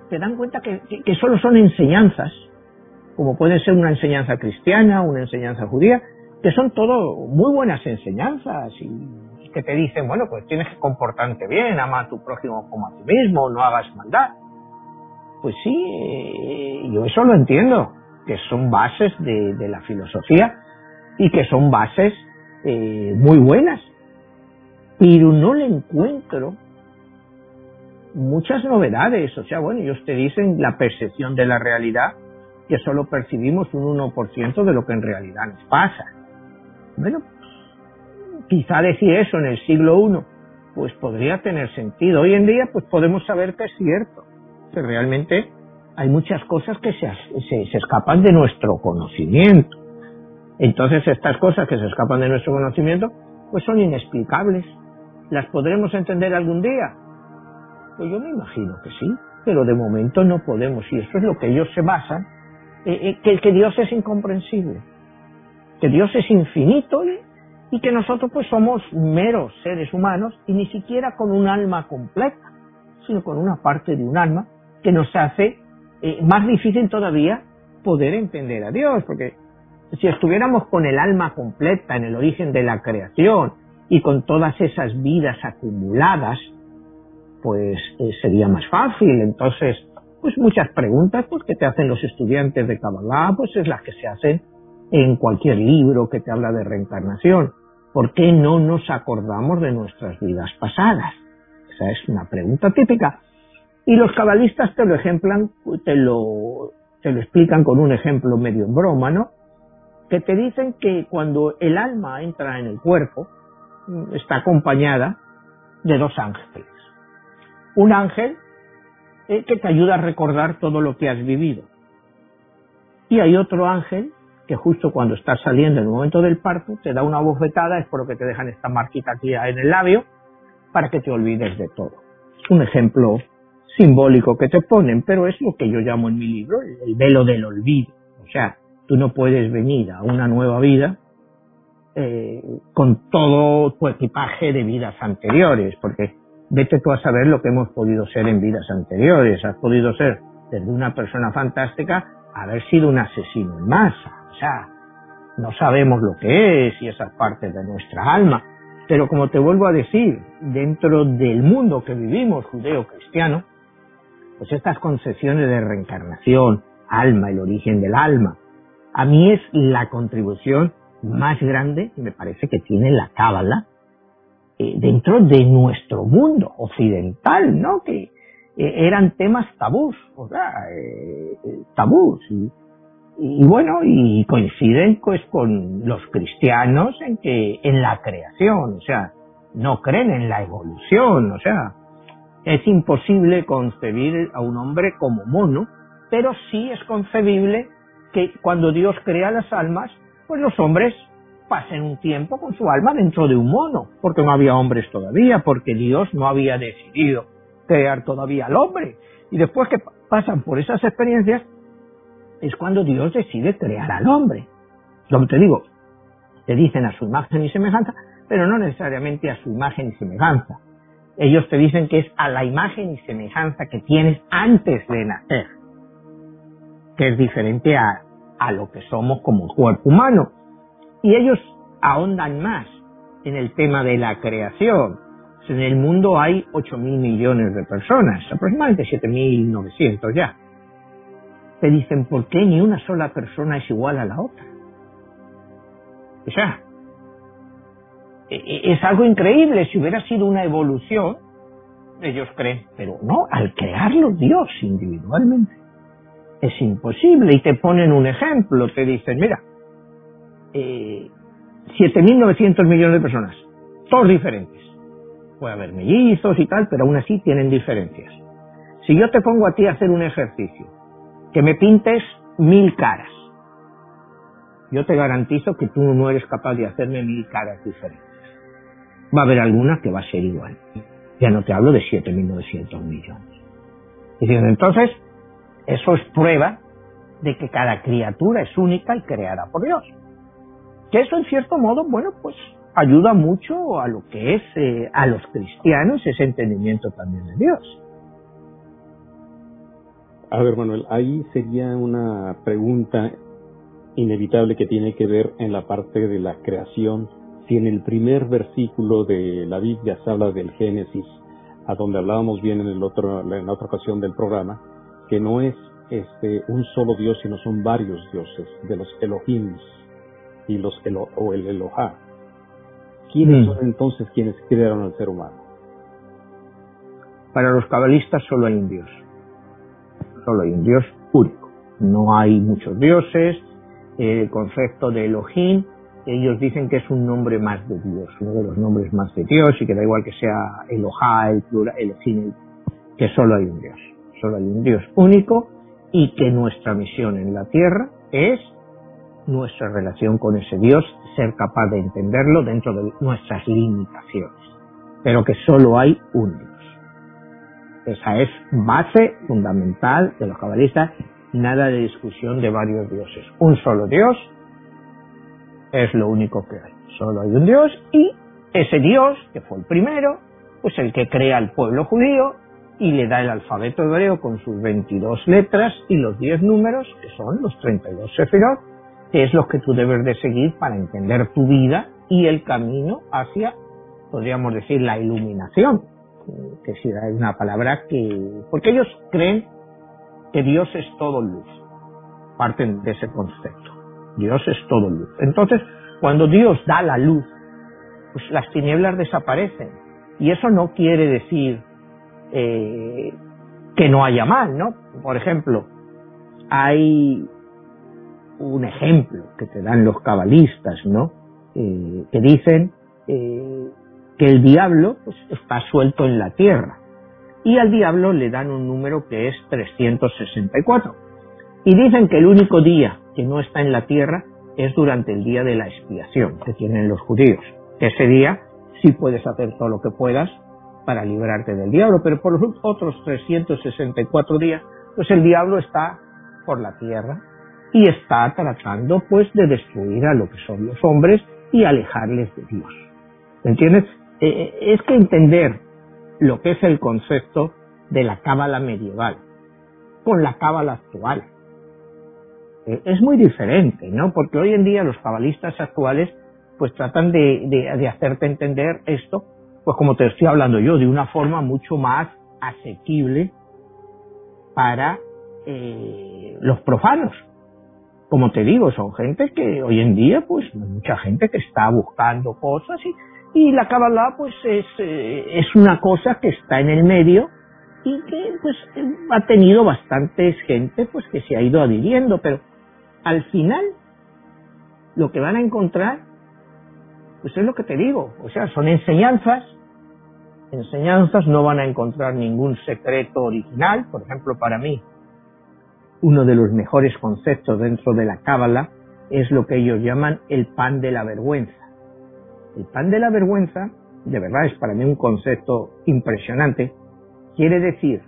[0.09, 0.81] te dan cuenta que,
[1.21, 2.33] solo son enseñanzas,
[3.17, 6.03] como puede ser una enseñanza cristiana, una enseñanza judía,
[6.43, 9.27] que son todo muy buenas enseñanzas y
[9.57, 12.91] que te dicen, bueno, pues tienes que comportarte bien, ama a tu prójimo como a
[12.91, 14.29] ti mismo, no hagas maldad.
[15.41, 17.91] Pues sí, eh, yo eso lo entiendo,
[18.27, 20.57] que son bases de, la filosofía
[21.17, 22.13] y que son bases
[22.65, 23.81] eh, muy buenas,
[24.99, 26.53] pero no le encuentro
[28.17, 29.37] muchas novedades.
[29.39, 32.15] O sea, bueno, ellos te dicen la percepción de la realidad,
[32.69, 36.05] que solo percibimos un 1% de lo que en realidad nos pasa.
[36.97, 37.21] Bueno,
[38.49, 40.19] quizá decir eso en el siglo I,
[40.75, 42.23] pues podría tener sentido.
[42.23, 44.25] Hoy en día, pues podemos saber que es cierto
[44.73, 45.51] que realmente
[45.97, 47.11] hay muchas cosas que se,
[47.49, 49.77] se, escapan de nuestro conocimiento.
[50.59, 53.09] Entonces estas cosas que se escapan de nuestro conocimiento,
[53.51, 54.65] pues son inexplicables.
[55.31, 56.95] ¿Las podremos entender algún día?
[57.97, 61.39] Pues yo me imagino que sí, pero de momento no podemos, y eso es lo
[61.39, 62.27] que ellos se basan,
[62.85, 64.81] eh, eh, que, Dios es incomprensible,
[65.81, 67.19] que Dios es infinito y,
[67.71, 72.53] y que nosotros pues somos meros seres humanos y ni siquiera con un alma completa,
[73.07, 74.47] sino con una parte de un alma
[74.83, 75.59] que nos hace
[76.03, 77.43] eh, más difícil todavía
[77.83, 79.35] poder entender a Dios, porque
[80.01, 83.55] si estuviéramos con el alma completa en el origen de la creación
[83.89, 86.39] y con todas esas vidas acumuladas,
[87.47, 89.21] pues eh, sería más fácil.
[89.21, 89.77] Entonces,
[90.21, 93.93] pues muchas preguntas pues, que te hacen los estudiantes de Kabbalah, pues es las que
[93.93, 94.43] se hacen
[94.91, 97.53] en cualquier libro que te habla de reencarnación.
[97.93, 101.15] ¿Por qué no nos acordamos de nuestras vidas pasadas?
[101.73, 103.21] Esa es una pregunta típica.
[103.87, 105.51] Y los cabalistas te lo ejemplan,
[105.85, 109.29] te lo, te lo explican con un ejemplo medio en broma, ¿no?
[110.11, 113.29] Que te dicen que cuando el alma entra en el cuerpo,
[114.15, 115.19] está acompañada
[115.85, 116.76] de dos ángeles.
[117.77, 118.37] Un ángel
[119.29, 121.63] eh, que te ayuda a recordar todo lo que has vivido.
[123.09, 124.13] Y hay otro ángel
[124.47, 127.87] que justo cuando estás saliendo en el momento del parto te da una bofetada, es
[127.87, 130.05] por lo que te dejan esta marquita aquí en el labio,
[130.73, 131.93] para que te olvides de todo.
[132.51, 133.19] Un ejemplo
[133.77, 137.25] simbólico que te ponen, pero es lo que yo llamo en mi libro el velo
[137.25, 137.93] del olvido.
[138.23, 138.57] O sea,
[138.87, 140.99] tú no puedes venir a una nueva vida
[141.95, 146.15] eh, con todo tu equipaje de vidas anteriores, porque
[146.51, 149.45] vete tú a saber lo que hemos podido ser en vidas anteriores.
[149.45, 150.21] Has podido ser
[150.51, 154.13] desde una persona fantástica haber sido un asesino en masa.
[154.31, 154.69] O sea,
[155.39, 158.43] no sabemos lo que es y esa parte de nuestra alma.
[158.89, 163.43] Pero como te vuelvo a decir, dentro del mundo que vivimos, judeo-cristiano,
[164.39, 168.37] pues estas concepciones de reencarnación, alma, el origen del alma,
[168.95, 170.73] a mí es la contribución
[171.03, 173.67] más grande, me parece que tiene la cábala,
[174.59, 177.83] eh, dentro de nuestro mundo occidental, ¿no?
[177.85, 178.11] Que eh,
[178.57, 181.37] eran temas tabús, o sea, eh,
[181.75, 182.21] tabús.
[182.31, 182.51] Y,
[183.19, 189.13] y, bueno, y coinciden pues con los cristianos en que, en la creación, o sea,
[189.55, 191.75] no creen en la evolución, o sea,
[192.45, 195.67] es imposible concebir a un hombre como mono,
[196.11, 197.69] pero sí es concebible
[198.13, 199.91] que cuando Dios crea las almas,
[200.27, 200.95] pues los hombres
[201.49, 205.41] pasen un tiempo con su alma dentro de un mono, porque no había hombres todavía,
[205.45, 207.27] porque Dios no había decidido
[207.67, 208.97] crear todavía al hombre.
[209.31, 209.79] Y después que
[210.09, 211.43] pasan por esas experiencias,
[212.41, 214.47] es cuando Dios decide crear al hombre.
[215.09, 215.63] Lo que te digo,
[216.47, 217.95] te dicen a su imagen y semejanza,
[218.29, 220.59] pero no necesariamente a su imagen y semejanza.
[221.17, 225.47] Ellos te dicen que es a la imagen y semejanza que tienes antes de nacer,
[226.97, 228.03] que es diferente a,
[228.39, 230.33] a lo que somos como cuerpo humano.
[231.03, 231.39] Y ellos
[231.81, 232.67] ahondan más
[233.25, 234.99] en el tema de la creación.
[235.49, 240.37] En el mundo hay 8 mil millones de personas, aproximadamente 7.900 ya.
[241.61, 244.45] Te dicen, ¿por qué ni una sola persona es igual a la otra?
[246.27, 246.61] O sea,
[248.29, 249.67] e, e, es algo increíble.
[249.71, 251.19] Si hubiera sido una evolución,
[252.03, 255.53] ellos creen, pero no, al crearlo Dios individualmente.
[256.41, 257.35] Es imposible.
[257.35, 259.41] Y te ponen un ejemplo, te dicen, mira,
[260.57, 261.11] eh,
[261.79, 263.37] 7.900 millones de personas,
[263.91, 264.63] todos diferentes.
[265.39, 268.11] Puede haber mellizos y tal, pero aún así tienen diferencias.
[268.87, 270.67] Si yo te pongo a ti a hacer un ejercicio,
[271.35, 272.03] que me pintes
[272.39, 273.11] mil caras,
[274.71, 278.03] yo te garantizo que tú no eres capaz de hacerme mil caras diferentes.
[279.15, 280.57] Va a haber alguna que va a ser igual.
[281.21, 283.43] Ya no te hablo de 7.900 millones.
[284.21, 284.91] entonces,
[285.67, 286.61] eso es prueba
[287.21, 289.85] de que cada criatura es única y creada por Dios.
[290.91, 292.37] Que eso en cierto modo, bueno, pues
[292.75, 297.81] ayuda mucho a lo que es eh, a los cristianos ese entendimiento también de Dios.
[300.31, 303.13] A ver, Manuel, ahí sería una pregunta
[303.95, 307.09] inevitable que tiene que ver en la parte de la creación.
[307.49, 311.07] Si en el primer versículo de la Biblia se habla del Génesis,
[311.67, 314.61] a donde hablábamos bien en el otro, en la otra ocasión del programa,
[315.09, 315.55] que no es
[315.91, 319.63] este un solo Dios, sino son varios dioses, de los Elohims,
[320.49, 320.75] y los
[321.17, 321.95] o el Elohá.
[323.13, 323.51] ¿Quiénes mm.
[323.51, 325.47] son entonces quienes crearon al ser humano?
[327.33, 328.89] Para los cabalistas solo hay un Dios.
[330.25, 331.51] Solo hay un Dios único.
[331.81, 333.37] No hay muchos dioses.
[333.99, 335.65] El concepto de Elohim,
[336.07, 339.25] ellos dicen que es un nombre más de Dios, uno de los nombres más de
[339.25, 342.33] Dios y que da igual que sea Elohá, el plural, Elohim,
[342.97, 343.79] que solo hay un Dios.
[344.21, 345.49] Solo hay un Dios único
[345.93, 348.41] y que nuestra misión en la tierra es
[349.27, 350.85] nuestra relación con ese Dios,
[351.17, 354.39] ser capaz de entenderlo dentro de nuestras limitaciones,
[355.03, 356.51] pero que solo hay un Dios.
[357.87, 360.91] Esa es base fundamental de los cabalistas,
[361.33, 363.25] nada de discusión de varios dioses.
[363.39, 364.17] Un solo Dios
[365.73, 366.73] es lo único que hay.
[366.99, 368.13] Solo hay un Dios y
[368.53, 370.19] ese Dios, que fue el primero,
[370.63, 372.35] pues el que crea al pueblo judío
[372.79, 377.09] y le da el alfabeto hebreo con sus 22 letras y los 10 números, que
[377.17, 378.76] son los 32 sefirot,
[379.13, 383.55] es lo que tú debes de seguir para entender tu vida y el camino hacia,
[384.11, 385.83] podríamos decir, la iluminación,
[386.65, 389.47] que si es una palabra que, porque ellos creen
[390.33, 391.47] que Dios es todo luz,
[392.37, 393.71] parten de ese concepto,
[394.17, 395.09] Dios es todo luz.
[395.21, 395.61] Entonces,
[396.01, 397.25] cuando Dios da la luz,
[398.13, 399.71] pues las tinieblas desaparecen.
[400.19, 401.63] Y eso no quiere decir
[402.33, 403.13] eh,
[403.77, 404.75] que no haya mal, ¿no?
[405.03, 405.67] Por ejemplo,
[406.49, 407.29] hay
[408.39, 411.13] un ejemplo que te dan los cabalistas, ¿no?
[411.55, 412.73] Eh, que dicen
[413.09, 413.69] eh,
[414.19, 416.79] que el diablo pues, está suelto en la tierra
[417.45, 420.95] y al diablo le dan un número que es 364
[421.65, 424.25] y dicen que el único día que no está en la tierra
[424.57, 427.45] es durante el día de la expiación que tienen los judíos.
[427.81, 428.41] Ese día
[428.83, 430.31] sí puedes hacer todo lo que puedas
[430.85, 434.63] para librarte del diablo, pero por los otros 364 días,
[434.95, 435.99] pues el diablo está
[436.47, 437.21] por la tierra
[437.73, 442.43] y está tratando pues de destruir a lo que son los hombres y alejarles de
[442.51, 442.73] Dios.
[443.45, 443.85] ¿Me entiendes?
[444.21, 445.61] Eh, eh, es que entender
[446.21, 447.53] lo que es el concepto
[447.91, 449.19] de la cábala medieval
[450.05, 451.25] con la cábala actual.
[452.67, 454.13] Eh, es muy diferente, ¿no?
[454.13, 456.11] Porque hoy en día los cabalistas actuales
[456.59, 459.25] pues tratan de, hacerte entender esto,
[459.65, 462.09] pues como te estoy hablando yo, de una forma mucho más
[462.41, 463.31] asequible
[464.55, 464.99] para
[466.41, 467.13] los profanos.
[468.09, 472.35] Como te digo, son gente que hoy en día, pues mucha gente que está buscando
[472.35, 472.81] cosas
[473.35, 477.29] y, la Kabbalah pues es, eh, es una cosa que está en el medio
[477.85, 478.57] y que pues
[479.11, 482.41] ha tenido bastante gente pues que se ha ido adhiriendo, pero
[483.05, 483.63] al final
[484.95, 485.99] lo que van a encontrar
[487.21, 489.45] pues es lo que te digo, o sea, son enseñanzas,
[490.53, 494.81] enseñanzas no van a encontrar ningún secreto original, por ejemplo, para mí
[496.03, 498.71] uno de los mejores conceptos dentro de la Cábala
[499.11, 501.55] es lo que ellos llaman el pan de la vergüenza.
[502.57, 503.71] El pan de la vergüenza,
[504.05, 506.73] de verdad, es para mí un concepto impresionante.
[507.37, 508.03] Quiere decir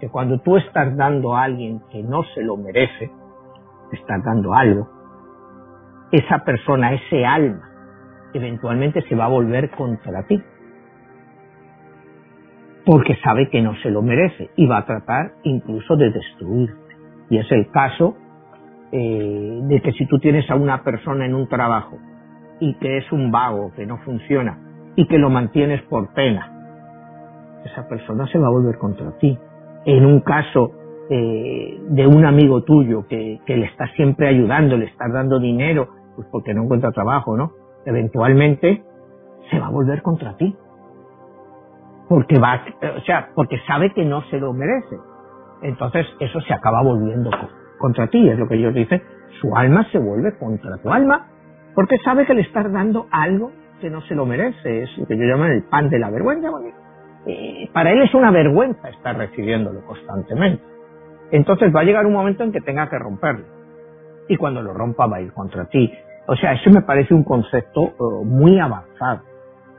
[0.00, 3.10] que cuando tú estás dando a alguien que no se lo merece,
[3.92, 4.88] estás dando algo,
[6.12, 7.70] esa persona, ese alma,
[8.34, 10.42] eventualmente se va a volver contra ti.
[12.84, 16.85] Porque sabe que no se lo merece y va a tratar incluso de destruirte.
[17.30, 18.16] Y es el caso
[18.92, 21.98] eh, de que si tú tienes a una persona en un trabajo
[22.60, 24.58] y que es un vago, que no funciona,
[24.94, 26.52] y que lo mantienes por pena,
[27.64, 29.38] esa persona se va a volver contra ti.
[29.84, 30.72] En un caso
[31.10, 35.88] eh, de un amigo tuyo que, que, le estás siempre ayudando, le estás dando dinero,
[36.14, 37.52] pues porque no encuentra trabajo, ¿no?
[37.84, 38.82] Eventualmente
[39.50, 40.56] se va a volver contra ti.
[42.08, 42.62] Porque va,
[42.96, 44.96] o sea, porque sabe que no se lo merece.
[45.62, 47.30] Entonces eso se acaba volviendo
[47.78, 49.02] contra ti, es lo que ellos dicen,
[49.40, 51.26] su alma se vuelve contra tu alma
[51.74, 55.16] porque sabe que le estás dando algo que no se lo merece, es lo que
[55.16, 56.48] yo llamo el pan de la vergüenza,
[57.26, 60.62] eh, para él es una vergüenza estar recibiéndolo constantemente.
[61.30, 63.44] Entonces va a llegar un momento en que tenga que romperlo.
[64.28, 65.92] Y cuando lo rompa va a ir contra ti.
[66.28, 69.22] O sea, eso me parece un concepto eh, muy avanzado,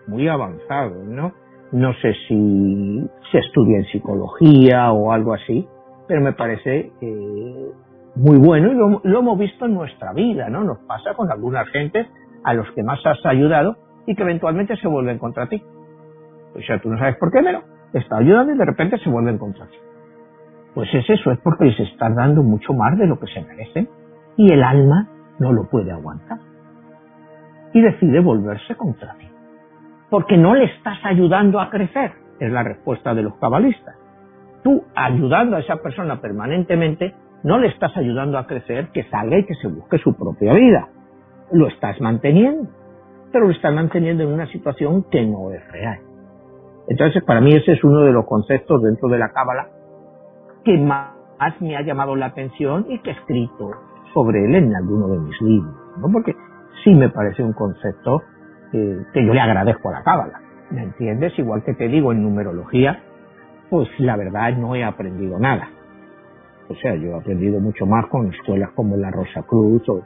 [0.08, 1.34] muy avanzado, ¿no?
[1.72, 5.68] No sé si se estudia en psicología o algo así,
[6.08, 7.72] pero me parece eh,
[8.16, 10.64] muy bueno y lo, hemos visto en nuestra vida, ¿no?
[10.64, 12.08] Nos pasa con algunas gentes
[12.44, 15.62] a los que más has ayudado y que eventualmente se vuelven contra ti.
[16.56, 17.62] O sea, tú no sabes por qué, pero
[17.94, 19.78] está ayudando y de repente se vuelven contra ti.
[20.74, 23.90] Pues es eso, es porque les estás dando mucho más de lo que se merecen
[24.38, 25.10] y el alma
[25.40, 26.40] no lo puede aguantar.
[27.74, 29.28] Y decide volverse contra ti.
[30.10, 33.96] Porque no le estás ayudando a crecer, es la respuesta de los cabalistas.
[34.64, 39.46] Tú ayudando a esa persona permanentemente no le estás ayudando a crecer, que salga y
[39.46, 40.90] que se busque su propia vida.
[41.52, 42.70] Lo estás manteniendo,
[43.32, 46.00] pero lo estás manteniendo en una situación que no es real.
[46.90, 49.70] Entonces, para mí ese es uno de los conceptos dentro de la Cábala
[50.64, 51.12] que más
[51.62, 53.72] me ha llamado la atención y que he escrito
[54.14, 56.12] sobre él en alguno de mis libros, ¿no?
[56.12, 56.36] Porque
[56.84, 58.24] sí me parece un concepto
[58.74, 60.42] eh, que yo le agradezco a la Cábala,
[60.72, 61.38] ¿me entiendes?
[61.38, 63.02] Igual que te digo en numerología,
[63.70, 65.70] pues la verdad no he aprendido nada.
[66.70, 70.04] O sea, yo he aprendido mucho más con escuelas como la Rosa Cruz o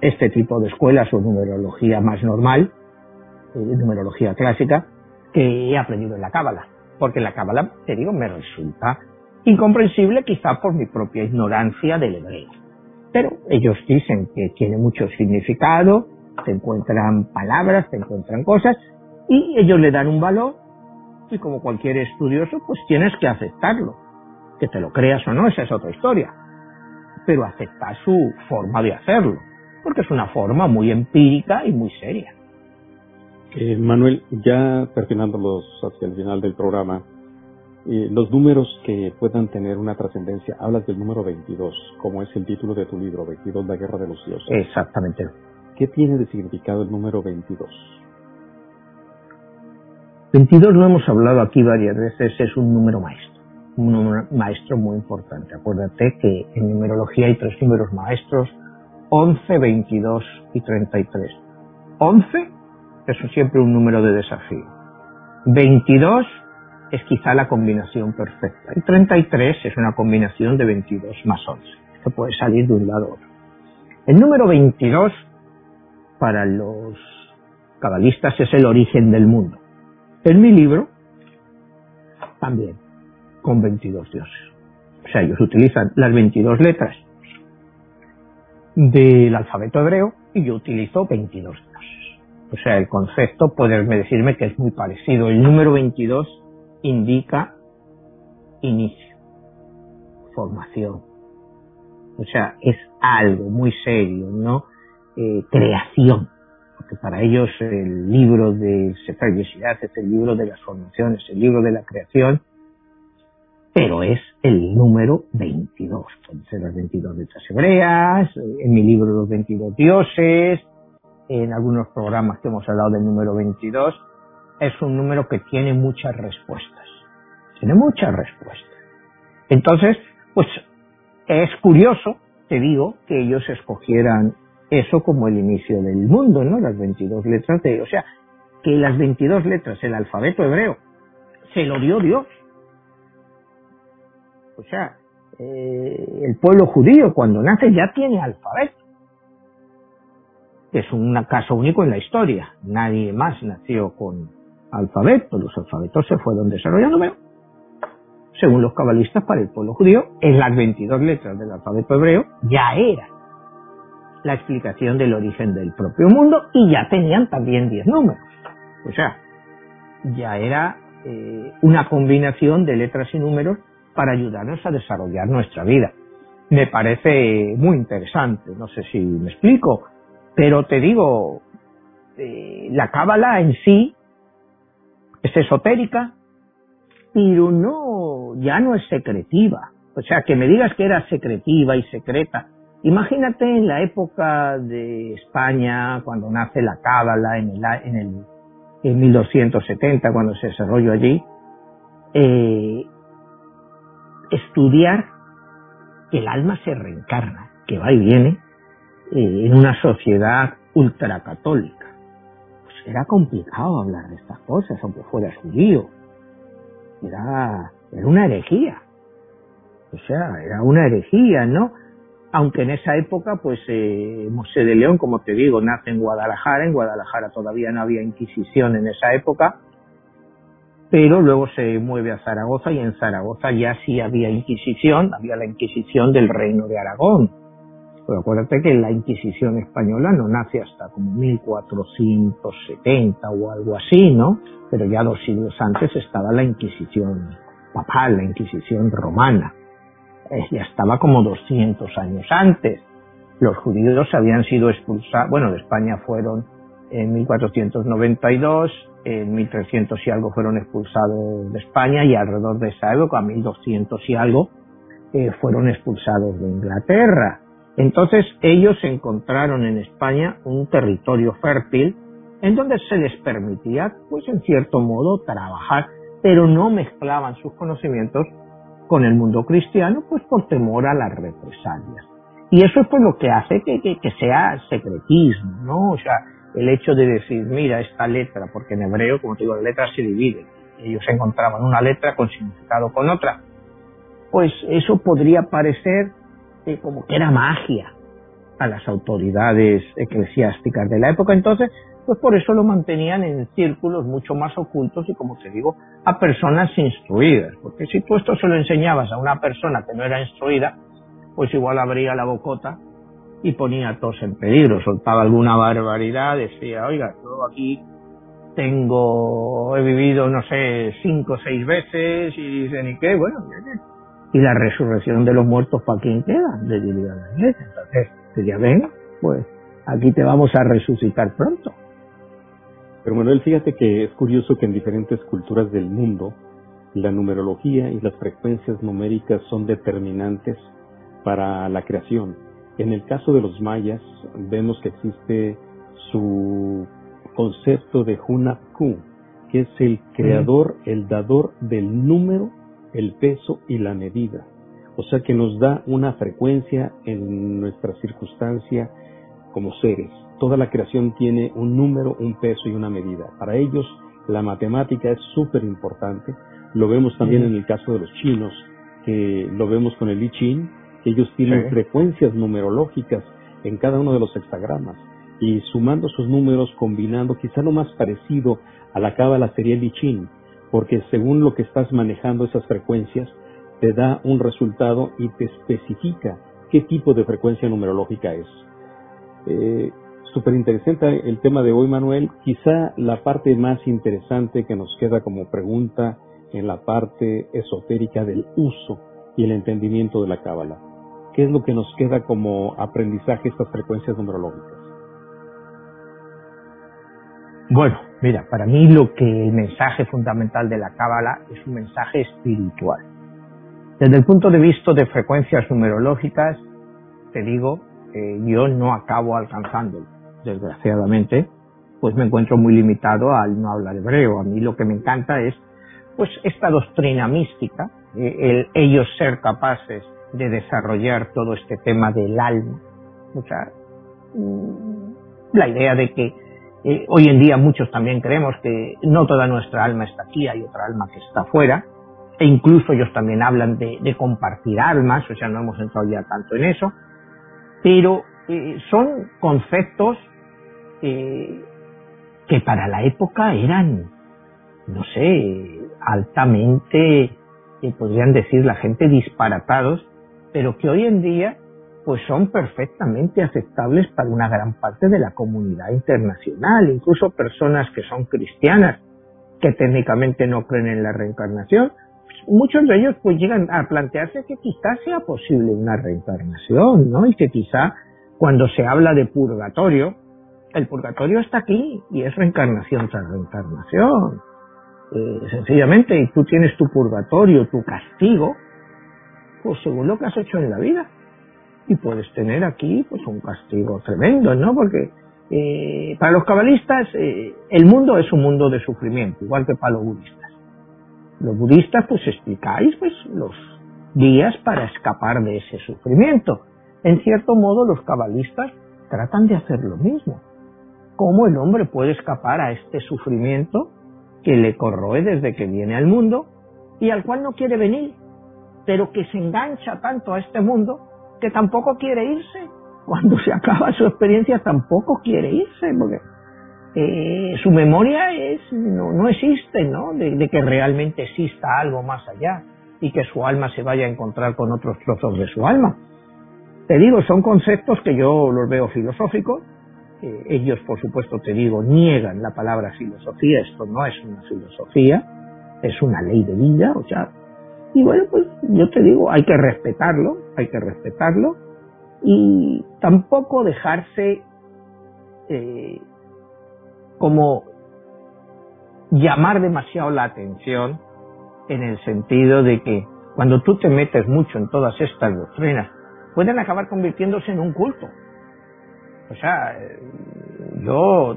[0.00, 2.72] este tipo de escuelas o numerología más normal,
[3.54, 4.86] eh, numerología clásica,
[5.32, 6.66] que he aprendido en la Cábala.
[6.98, 8.98] Porque la Cábala, te digo, me resulta
[9.44, 12.50] incomprensible quizá por mi propia ignorancia del hebreo.
[13.12, 16.06] Pero ellos dicen que tiene mucho significado,
[16.44, 18.76] se encuentran palabras, se encuentran cosas,
[19.28, 20.56] y ellos le dan un valor,
[21.30, 23.96] y como cualquier estudioso, pues tienes que aceptarlo.
[24.60, 26.32] Que te lo creas o no, esa es otra historia.
[27.26, 29.38] Pero aceptar su forma de hacerlo,
[29.82, 32.34] porque es una forma muy empírica y muy seria.
[33.54, 37.02] Eh, Manuel, ya terminándolos hacia el final del programa,
[37.84, 42.46] eh, los números que puedan tener una trascendencia, hablas del número 22, como es el
[42.46, 44.48] título de tu libro, 22, la guerra de los dioses.
[44.50, 45.24] Exactamente.
[45.76, 47.68] ¿Qué tiene de significado el número 22?
[50.32, 53.32] 22 lo hemos hablado aquí varias veces, es un número maestro
[53.76, 55.54] un maestro muy importante.
[55.54, 58.48] Acuérdate que en numerología hay tres números maestros,
[59.08, 61.30] 11, 22 y 33.
[61.98, 62.50] 11
[63.06, 64.64] es siempre un número de desafío.
[65.46, 66.26] 22
[66.92, 68.72] es quizá la combinación perfecta.
[68.76, 71.64] Y 33 es una combinación de 22 más 11,
[72.04, 73.26] que puede salir de un lado a otro.
[74.06, 75.12] El número 22
[76.22, 76.96] para los
[77.80, 79.58] cabalistas es el origen del mundo.
[80.22, 80.86] En mi libro
[82.38, 82.76] también
[83.42, 84.52] con 22 dioses.
[85.04, 86.96] O sea, ellos utilizan las 22 letras
[88.76, 92.20] del alfabeto hebreo y yo utilizo 22 dioses.
[92.52, 95.28] O sea, el concepto, poderme decirme que es muy parecido.
[95.28, 96.28] El número 22
[96.82, 97.56] indica
[98.60, 99.16] inicio,
[100.36, 101.02] formación.
[102.16, 104.66] O sea, es algo muy serio, ¿no?
[105.16, 106.28] Eh, creación.
[106.76, 111.60] Porque para ellos el libro de Sefer es el libro de las formaciones, el libro
[111.60, 112.40] de la creación,
[113.74, 116.06] pero es el número 22.
[116.26, 120.60] Pueden ser las 22 letras hebreas, en mi libro los 22 dioses,
[121.28, 123.94] en algunos programas que hemos hablado del número 22,
[124.60, 126.86] es un número que tiene muchas respuestas.
[127.60, 128.70] Tiene muchas respuestas.
[129.48, 129.96] Entonces,
[130.34, 130.46] pues
[131.26, 132.16] es curioso,
[132.48, 134.34] te digo, que ellos escogieran
[134.72, 136.58] eso como el inicio del mundo, ¿no?
[136.58, 138.06] Las 22 letras de, o sea,
[138.62, 140.78] que las 22 letras, el alfabeto hebreo,
[141.52, 142.26] se lo dio Dios.
[144.56, 144.96] O sea,
[145.38, 148.74] eh, el pueblo judío cuando nace ya tiene alfabeto.
[150.72, 152.54] Es un caso único en la historia.
[152.62, 154.30] Nadie más nació con
[154.70, 155.36] alfabeto.
[155.36, 157.16] Los alfabetos se fueron desarrollando, pero
[158.40, 162.74] según los cabalistas, para el pueblo judío, en las 22 letras del alfabeto hebreo ya
[162.74, 163.11] era
[164.24, 168.22] la explicación del origen del propio mundo y ya tenían también 10 números.
[168.88, 169.16] O sea,
[170.16, 173.58] ya era eh, una combinación de letras y números
[173.94, 175.92] para ayudarnos a desarrollar nuestra vida.
[176.50, 179.84] Me parece muy interesante, no sé si me explico,
[180.34, 181.42] pero te digo,
[182.18, 183.94] eh, la cábala en sí
[185.22, 186.12] es esotérica,
[187.14, 189.70] pero no, ya no es secretiva.
[189.94, 192.48] O sea, que me digas que era secretiva y secreta.
[192.84, 198.26] Imagínate en la época de España, cuando nace la cábala en el, en el
[198.82, 201.22] en 1270, cuando se desarrolló allí,
[202.14, 202.84] eh,
[204.30, 205.04] estudiar
[206.10, 208.38] que el alma se reencarna, que va y viene
[209.12, 211.86] eh, en una sociedad ultracatólica.
[212.64, 215.88] Pues era complicado hablar de estas cosas, aunque fueras judío
[217.02, 218.82] era, era una herejía.
[219.92, 221.72] O sea, era una herejía, ¿no?
[222.32, 226.64] Aunque en esa época, pues, eh, Mosé de León, como te digo, nace en Guadalajara.
[226.64, 229.56] En Guadalajara todavía no había Inquisición en esa época.
[230.90, 235.12] Pero luego se mueve a Zaragoza y en Zaragoza ya sí había Inquisición.
[235.14, 237.42] Había la Inquisición del Reino de Aragón
[238.06, 244.40] pero acuérdate que la Inquisición española no nace hasta como 1470 o algo así, ¿no?
[244.70, 247.36] Pero ya dos siglos antes estaba la Inquisición
[247.72, 249.54] papal, la Inquisición romana.
[250.32, 252.80] Eh, ya estaba como 200 años antes.
[253.38, 256.46] Los judíos habían sido expulsados, bueno, de España fueron
[256.90, 258.70] en 1492,
[259.04, 264.14] en 1300 y algo fueron expulsados de España y alrededor de esa época, 1200 y
[264.14, 264.48] algo,
[265.12, 267.40] eh, fueron expulsados de Inglaterra.
[267.76, 271.94] Entonces ellos encontraron en España un territorio fértil
[272.40, 275.86] en donde se les permitía, pues en cierto modo, trabajar,
[276.22, 278.26] pero no mezclaban sus conocimientos
[278.92, 282.06] con el mundo cristiano, pues por temor a las represalias.
[282.50, 285.92] Y eso es pues lo que hace que, que, sea secretismo, ¿no?
[285.92, 289.54] O sea, el hecho de decir, mira, esta letra, porque en hebreo, como te digo,
[289.54, 290.44] las letras se dividen.
[290.78, 293.40] Ellos encontraban una letra con significado con otra.
[294.30, 296.10] Pues eso podría parecer
[296.82, 297.94] como que era magia
[298.58, 301.32] a las autoridades eclesiásticas de la época.
[301.32, 301.70] Entonces,
[302.06, 306.18] pues por eso lo mantenían en círculos mucho más ocultos y, como te digo, a
[306.18, 307.54] personas instruidas.
[307.62, 310.76] Porque si tú esto se lo enseñabas a una persona que no era instruida,
[311.36, 312.78] pues igual abría la bocota
[313.42, 317.80] y ponía a todos en peligro, soltaba alguna barbaridad, decía, oiga, yo aquí
[318.54, 323.16] tengo, he vivido, no sé, cinco o seis veces y dicen, ¿y qué?
[323.16, 323.38] Bueno,
[324.32, 327.66] y la resurrección de los muertos para quién queda, de diría la iglesia.
[327.68, 328.88] Entonces, pues ya ven,
[329.20, 329.46] pues
[329.86, 331.72] aquí te vamos a resucitar pronto.
[333.04, 336.34] Pero Manuel, fíjate que es curioso que en diferentes culturas del mundo
[336.94, 340.56] la numerología y las frecuencias numéricas son determinantes
[341.24, 342.36] para la creación.
[342.78, 344.00] En el caso de los mayas
[344.50, 345.56] vemos que existe
[346.10, 346.86] su
[347.34, 348.96] concepto de Hunapku,
[349.50, 352.50] que es el creador, el dador del número
[352.92, 354.46] el peso y la medida.
[354.96, 358.90] O sea que nos da una frecuencia en nuestra circunstancia
[359.52, 360.10] como seres.
[360.42, 363.30] Toda la creación tiene un número, un peso y una medida.
[363.38, 363.86] Para ellos
[364.26, 366.34] la matemática es súper importante.
[366.74, 368.52] Lo vemos también en el caso de los chinos,
[369.04, 370.68] que lo vemos con el I Ching,
[371.04, 373.22] que ellos tienen frecuencias numerológicas
[373.62, 374.96] en cada uno de los hexagramas.
[375.38, 378.58] Y sumando sus números, combinando, quizá lo más parecido
[378.94, 380.28] a la cábala sería el I Ching,
[380.72, 383.28] porque según lo que estás manejando esas frecuencias,
[383.78, 386.36] te da un resultado y te especifica
[386.72, 388.48] qué tipo de frecuencia numerológica es.
[389.46, 389.92] Eh,
[390.32, 392.30] Súper interesante el tema de hoy, Manuel.
[392.42, 396.16] Quizá la parte más interesante que nos queda como pregunta
[396.54, 398.98] en la parte esotérica del uso
[399.36, 400.78] y el entendimiento de la cábala.
[401.34, 404.72] ¿Qué es lo que nos queda como aprendizaje estas frecuencias numerológicas?
[407.68, 412.22] Bueno, mira, para mí lo que el mensaje fundamental de la cábala es un mensaje
[412.22, 413.00] espiritual.
[413.98, 416.58] Desde el punto de vista de frecuencias numerológicas,
[417.32, 417.80] te digo,
[418.46, 420.06] yo no acabo alcanzándolo,
[420.44, 421.48] desgraciadamente,
[422.00, 424.40] pues me encuentro muy limitado al no hablar hebreo.
[424.40, 425.54] A mí lo que me encanta es,
[426.16, 432.38] pues, esta doctrina mística, eh, el ellos ser capaces de desarrollar todo este tema del
[432.38, 432.80] alma.
[433.34, 433.70] O sea,
[434.34, 435.12] mm,
[435.52, 436.34] la idea de que
[436.84, 440.62] eh, hoy en día muchos también creemos que no toda nuestra alma está aquí, hay
[440.62, 441.84] otra alma que está afuera,
[442.38, 446.56] e incluso ellos también hablan de, compartir almas, o sea, no hemos entrado ya tanto
[446.56, 446.92] en eso,
[447.84, 450.18] pero eh, son conceptos
[451.02, 451.64] eh,
[452.48, 454.10] que para la época eran,
[454.86, 457.24] no sé, altamente,
[457.82, 460.06] eh, podrían decir la gente, disparatados,
[460.52, 461.56] pero que hoy en día
[462.04, 468.02] pues son perfectamente aceptables para una gran parte de la comunidad internacional, incluso personas que
[468.02, 469.00] son cristianas,
[469.60, 471.92] que técnicamente no creen en la reencarnación,
[472.48, 477.26] muchos de ellos pues llegan a plantearse que quizás sea posible una reencarnación, ¿no?
[477.26, 477.94] Y que quizá
[478.38, 480.16] cuando se habla de purgatorio,
[480.74, 484.40] el purgatorio está aquí y es reencarnación tras reencarnación.
[485.14, 488.56] Eh, sencillamente, y tú tienes tu purgatorio, tu castigo,
[489.62, 491.06] pues según lo que has hecho en la vida.
[491.88, 494.74] Y puedes tener aquí pues un castigo tremendo, ¿no?
[494.74, 495.10] Porque
[495.50, 499.94] eh, para los cabalistas eh, el mundo es un mundo de sufrimiento, igual que para
[499.94, 500.50] los budistas.
[501.40, 503.52] Los budistas pues explicáis pues los
[504.14, 506.62] días para escapar de ese sufrimiento.
[507.02, 508.72] En cierto modo los cabalistas
[509.10, 510.40] tratan de hacer lo mismo.
[511.22, 513.90] ¿Cómo el hombre puede escapar a este sufrimiento
[514.42, 516.46] que le corroe desde que viene al mundo
[516.98, 518.12] y al cual no quiere venir,
[518.86, 520.98] pero que se engancha tanto a este mundo
[521.40, 522.68] que tampoco quiere irse?
[523.06, 526.18] Cuando se acaba su experiencia tampoco quiere irse, porque
[526.96, 528.26] eh, su memoria
[528.72, 530.14] no, no existe, ¿no?
[530.14, 532.64] De, que realmente exista algo más allá
[533.00, 535.96] y que su alma se vaya a encontrar con otros trozos de su alma.
[536.88, 539.62] Te digo, son conceptos que yo los veo filosóficos.
[540.22, 543.60] Ellos, por supuesto, te digo, niegan la palabra filosofía.
[543.60, 547.28] Esto no es una filosofía, es una ley de vida, o sea.
[547.92, 551.56] Y bueno, pues yo te digo, hay que respetarlo, hay que respetarlo
[552.22, 554.42] y tampoco dejarse
[555.48, 556.00] eh,
[557.18, 557.64] como
[559.10, 561.00] llamar demasiado la atención
[561.68, 565.90] en el sentido de que cuando tú te metes mucho en todas estas doctrinas,
[566.34, 568.08] pueden acabar convirtiéndose en un culto.
[569.32, 569.76] O sea,
[570.84, 571.36] yo,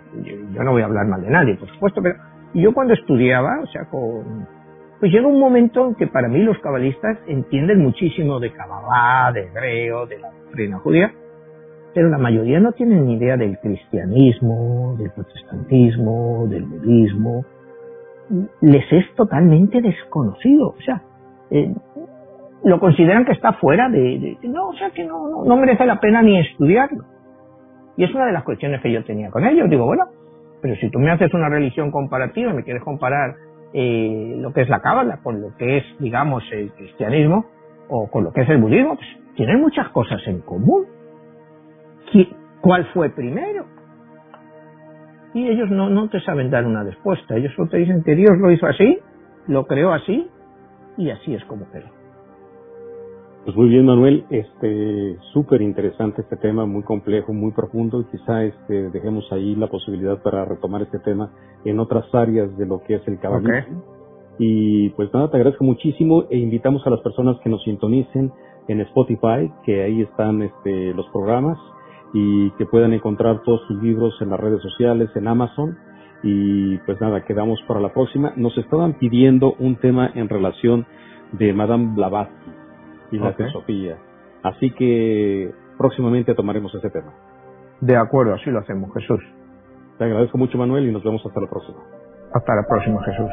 [0.54, 2.16] yo no voy a hablar mal de nadie, por supuesto, pero
[2.54, 7.18] yo cuando estudiaba, o sea, pues llega un momento en que para mí los cabalistas
[7.28, 11.14] entienden muchísimo de Kabbalah, de hebreo, de la doctrina judía,
[11.94, 17.46] pero la mayoría no tienen ni idea del cristianismo, del protestantismo, del budismo.
[18.60, 20.70] Les es totalmente desconocido.
[20.70, 21.02] O sea,
[21.52, 21.74] eh,
[22.66, 26.22] lo consideran que está fuera de, no, o sea, que no, no, merece la pena
[26.22, 27.06] ni estudiarlo.
[27.98, 29.70] Y es una de las cuestiones que yo tenía con ellos.
[29.70, 30.06] Digo, bueno,
[30.62, 33.36] pero si tú me haces una religión comparativa, me quieres comparar
[33.74, 37.46] eh, lo que es la cábala con lo que es, digamos, el cristianismo
[37.90, 40.88] o con lo que es el budismo, pues tienen muchas cosas en común
[42.66, 43.66] cuál fue primero.
[45.34, 47.36] Y ellos no, no te saben dar una respuesta.
[47.36, 49.00] Ellos solo te dicen que Dios lo hizo así,
[49.48, 50.28] lo creó así,
[50.98, 51.95] y así es como quedó.
[53.46, 58.44] Pues muy bien, Manuel, este súper interesante este tema, muy complejo, muy profundo, y quizá
[58.44, 61.30] este dejemos ahí la posibilidad para retomar este tema
[61.64, 63.84] en otras áreas de lo que es el cabalismo.
[64.40, 68.32] Y pues nada, te agradezco muchísimo e invitamos a las personas que nos sintonicen
[68.68, 71.60] en Spotify, que ahí están este, los programas
[72.16, 75.78] y que puedan encontrar todos sus libros en las redes sociales, en Amazon.
[76.24, 78.34] Y pues nada, quedamos para la próxima.
[78.38, 80.88] Nos estaban pidiendo un tema en relación
[81.34, 82.65] de Madame Blavatsky
[83.16, 83.98] y la filosofía.
[84.44, 87.14] Así que próximamente tomaremos ese tema.
[87.82, 89.22] De acuerdo, así lo hacemos, Jesús.
[89.98, 91.80] Te agradezco mucho, Manuel, y nos vemos hasta la próxima.
[92.34, 93.30] Hasta la próxima, Jesús.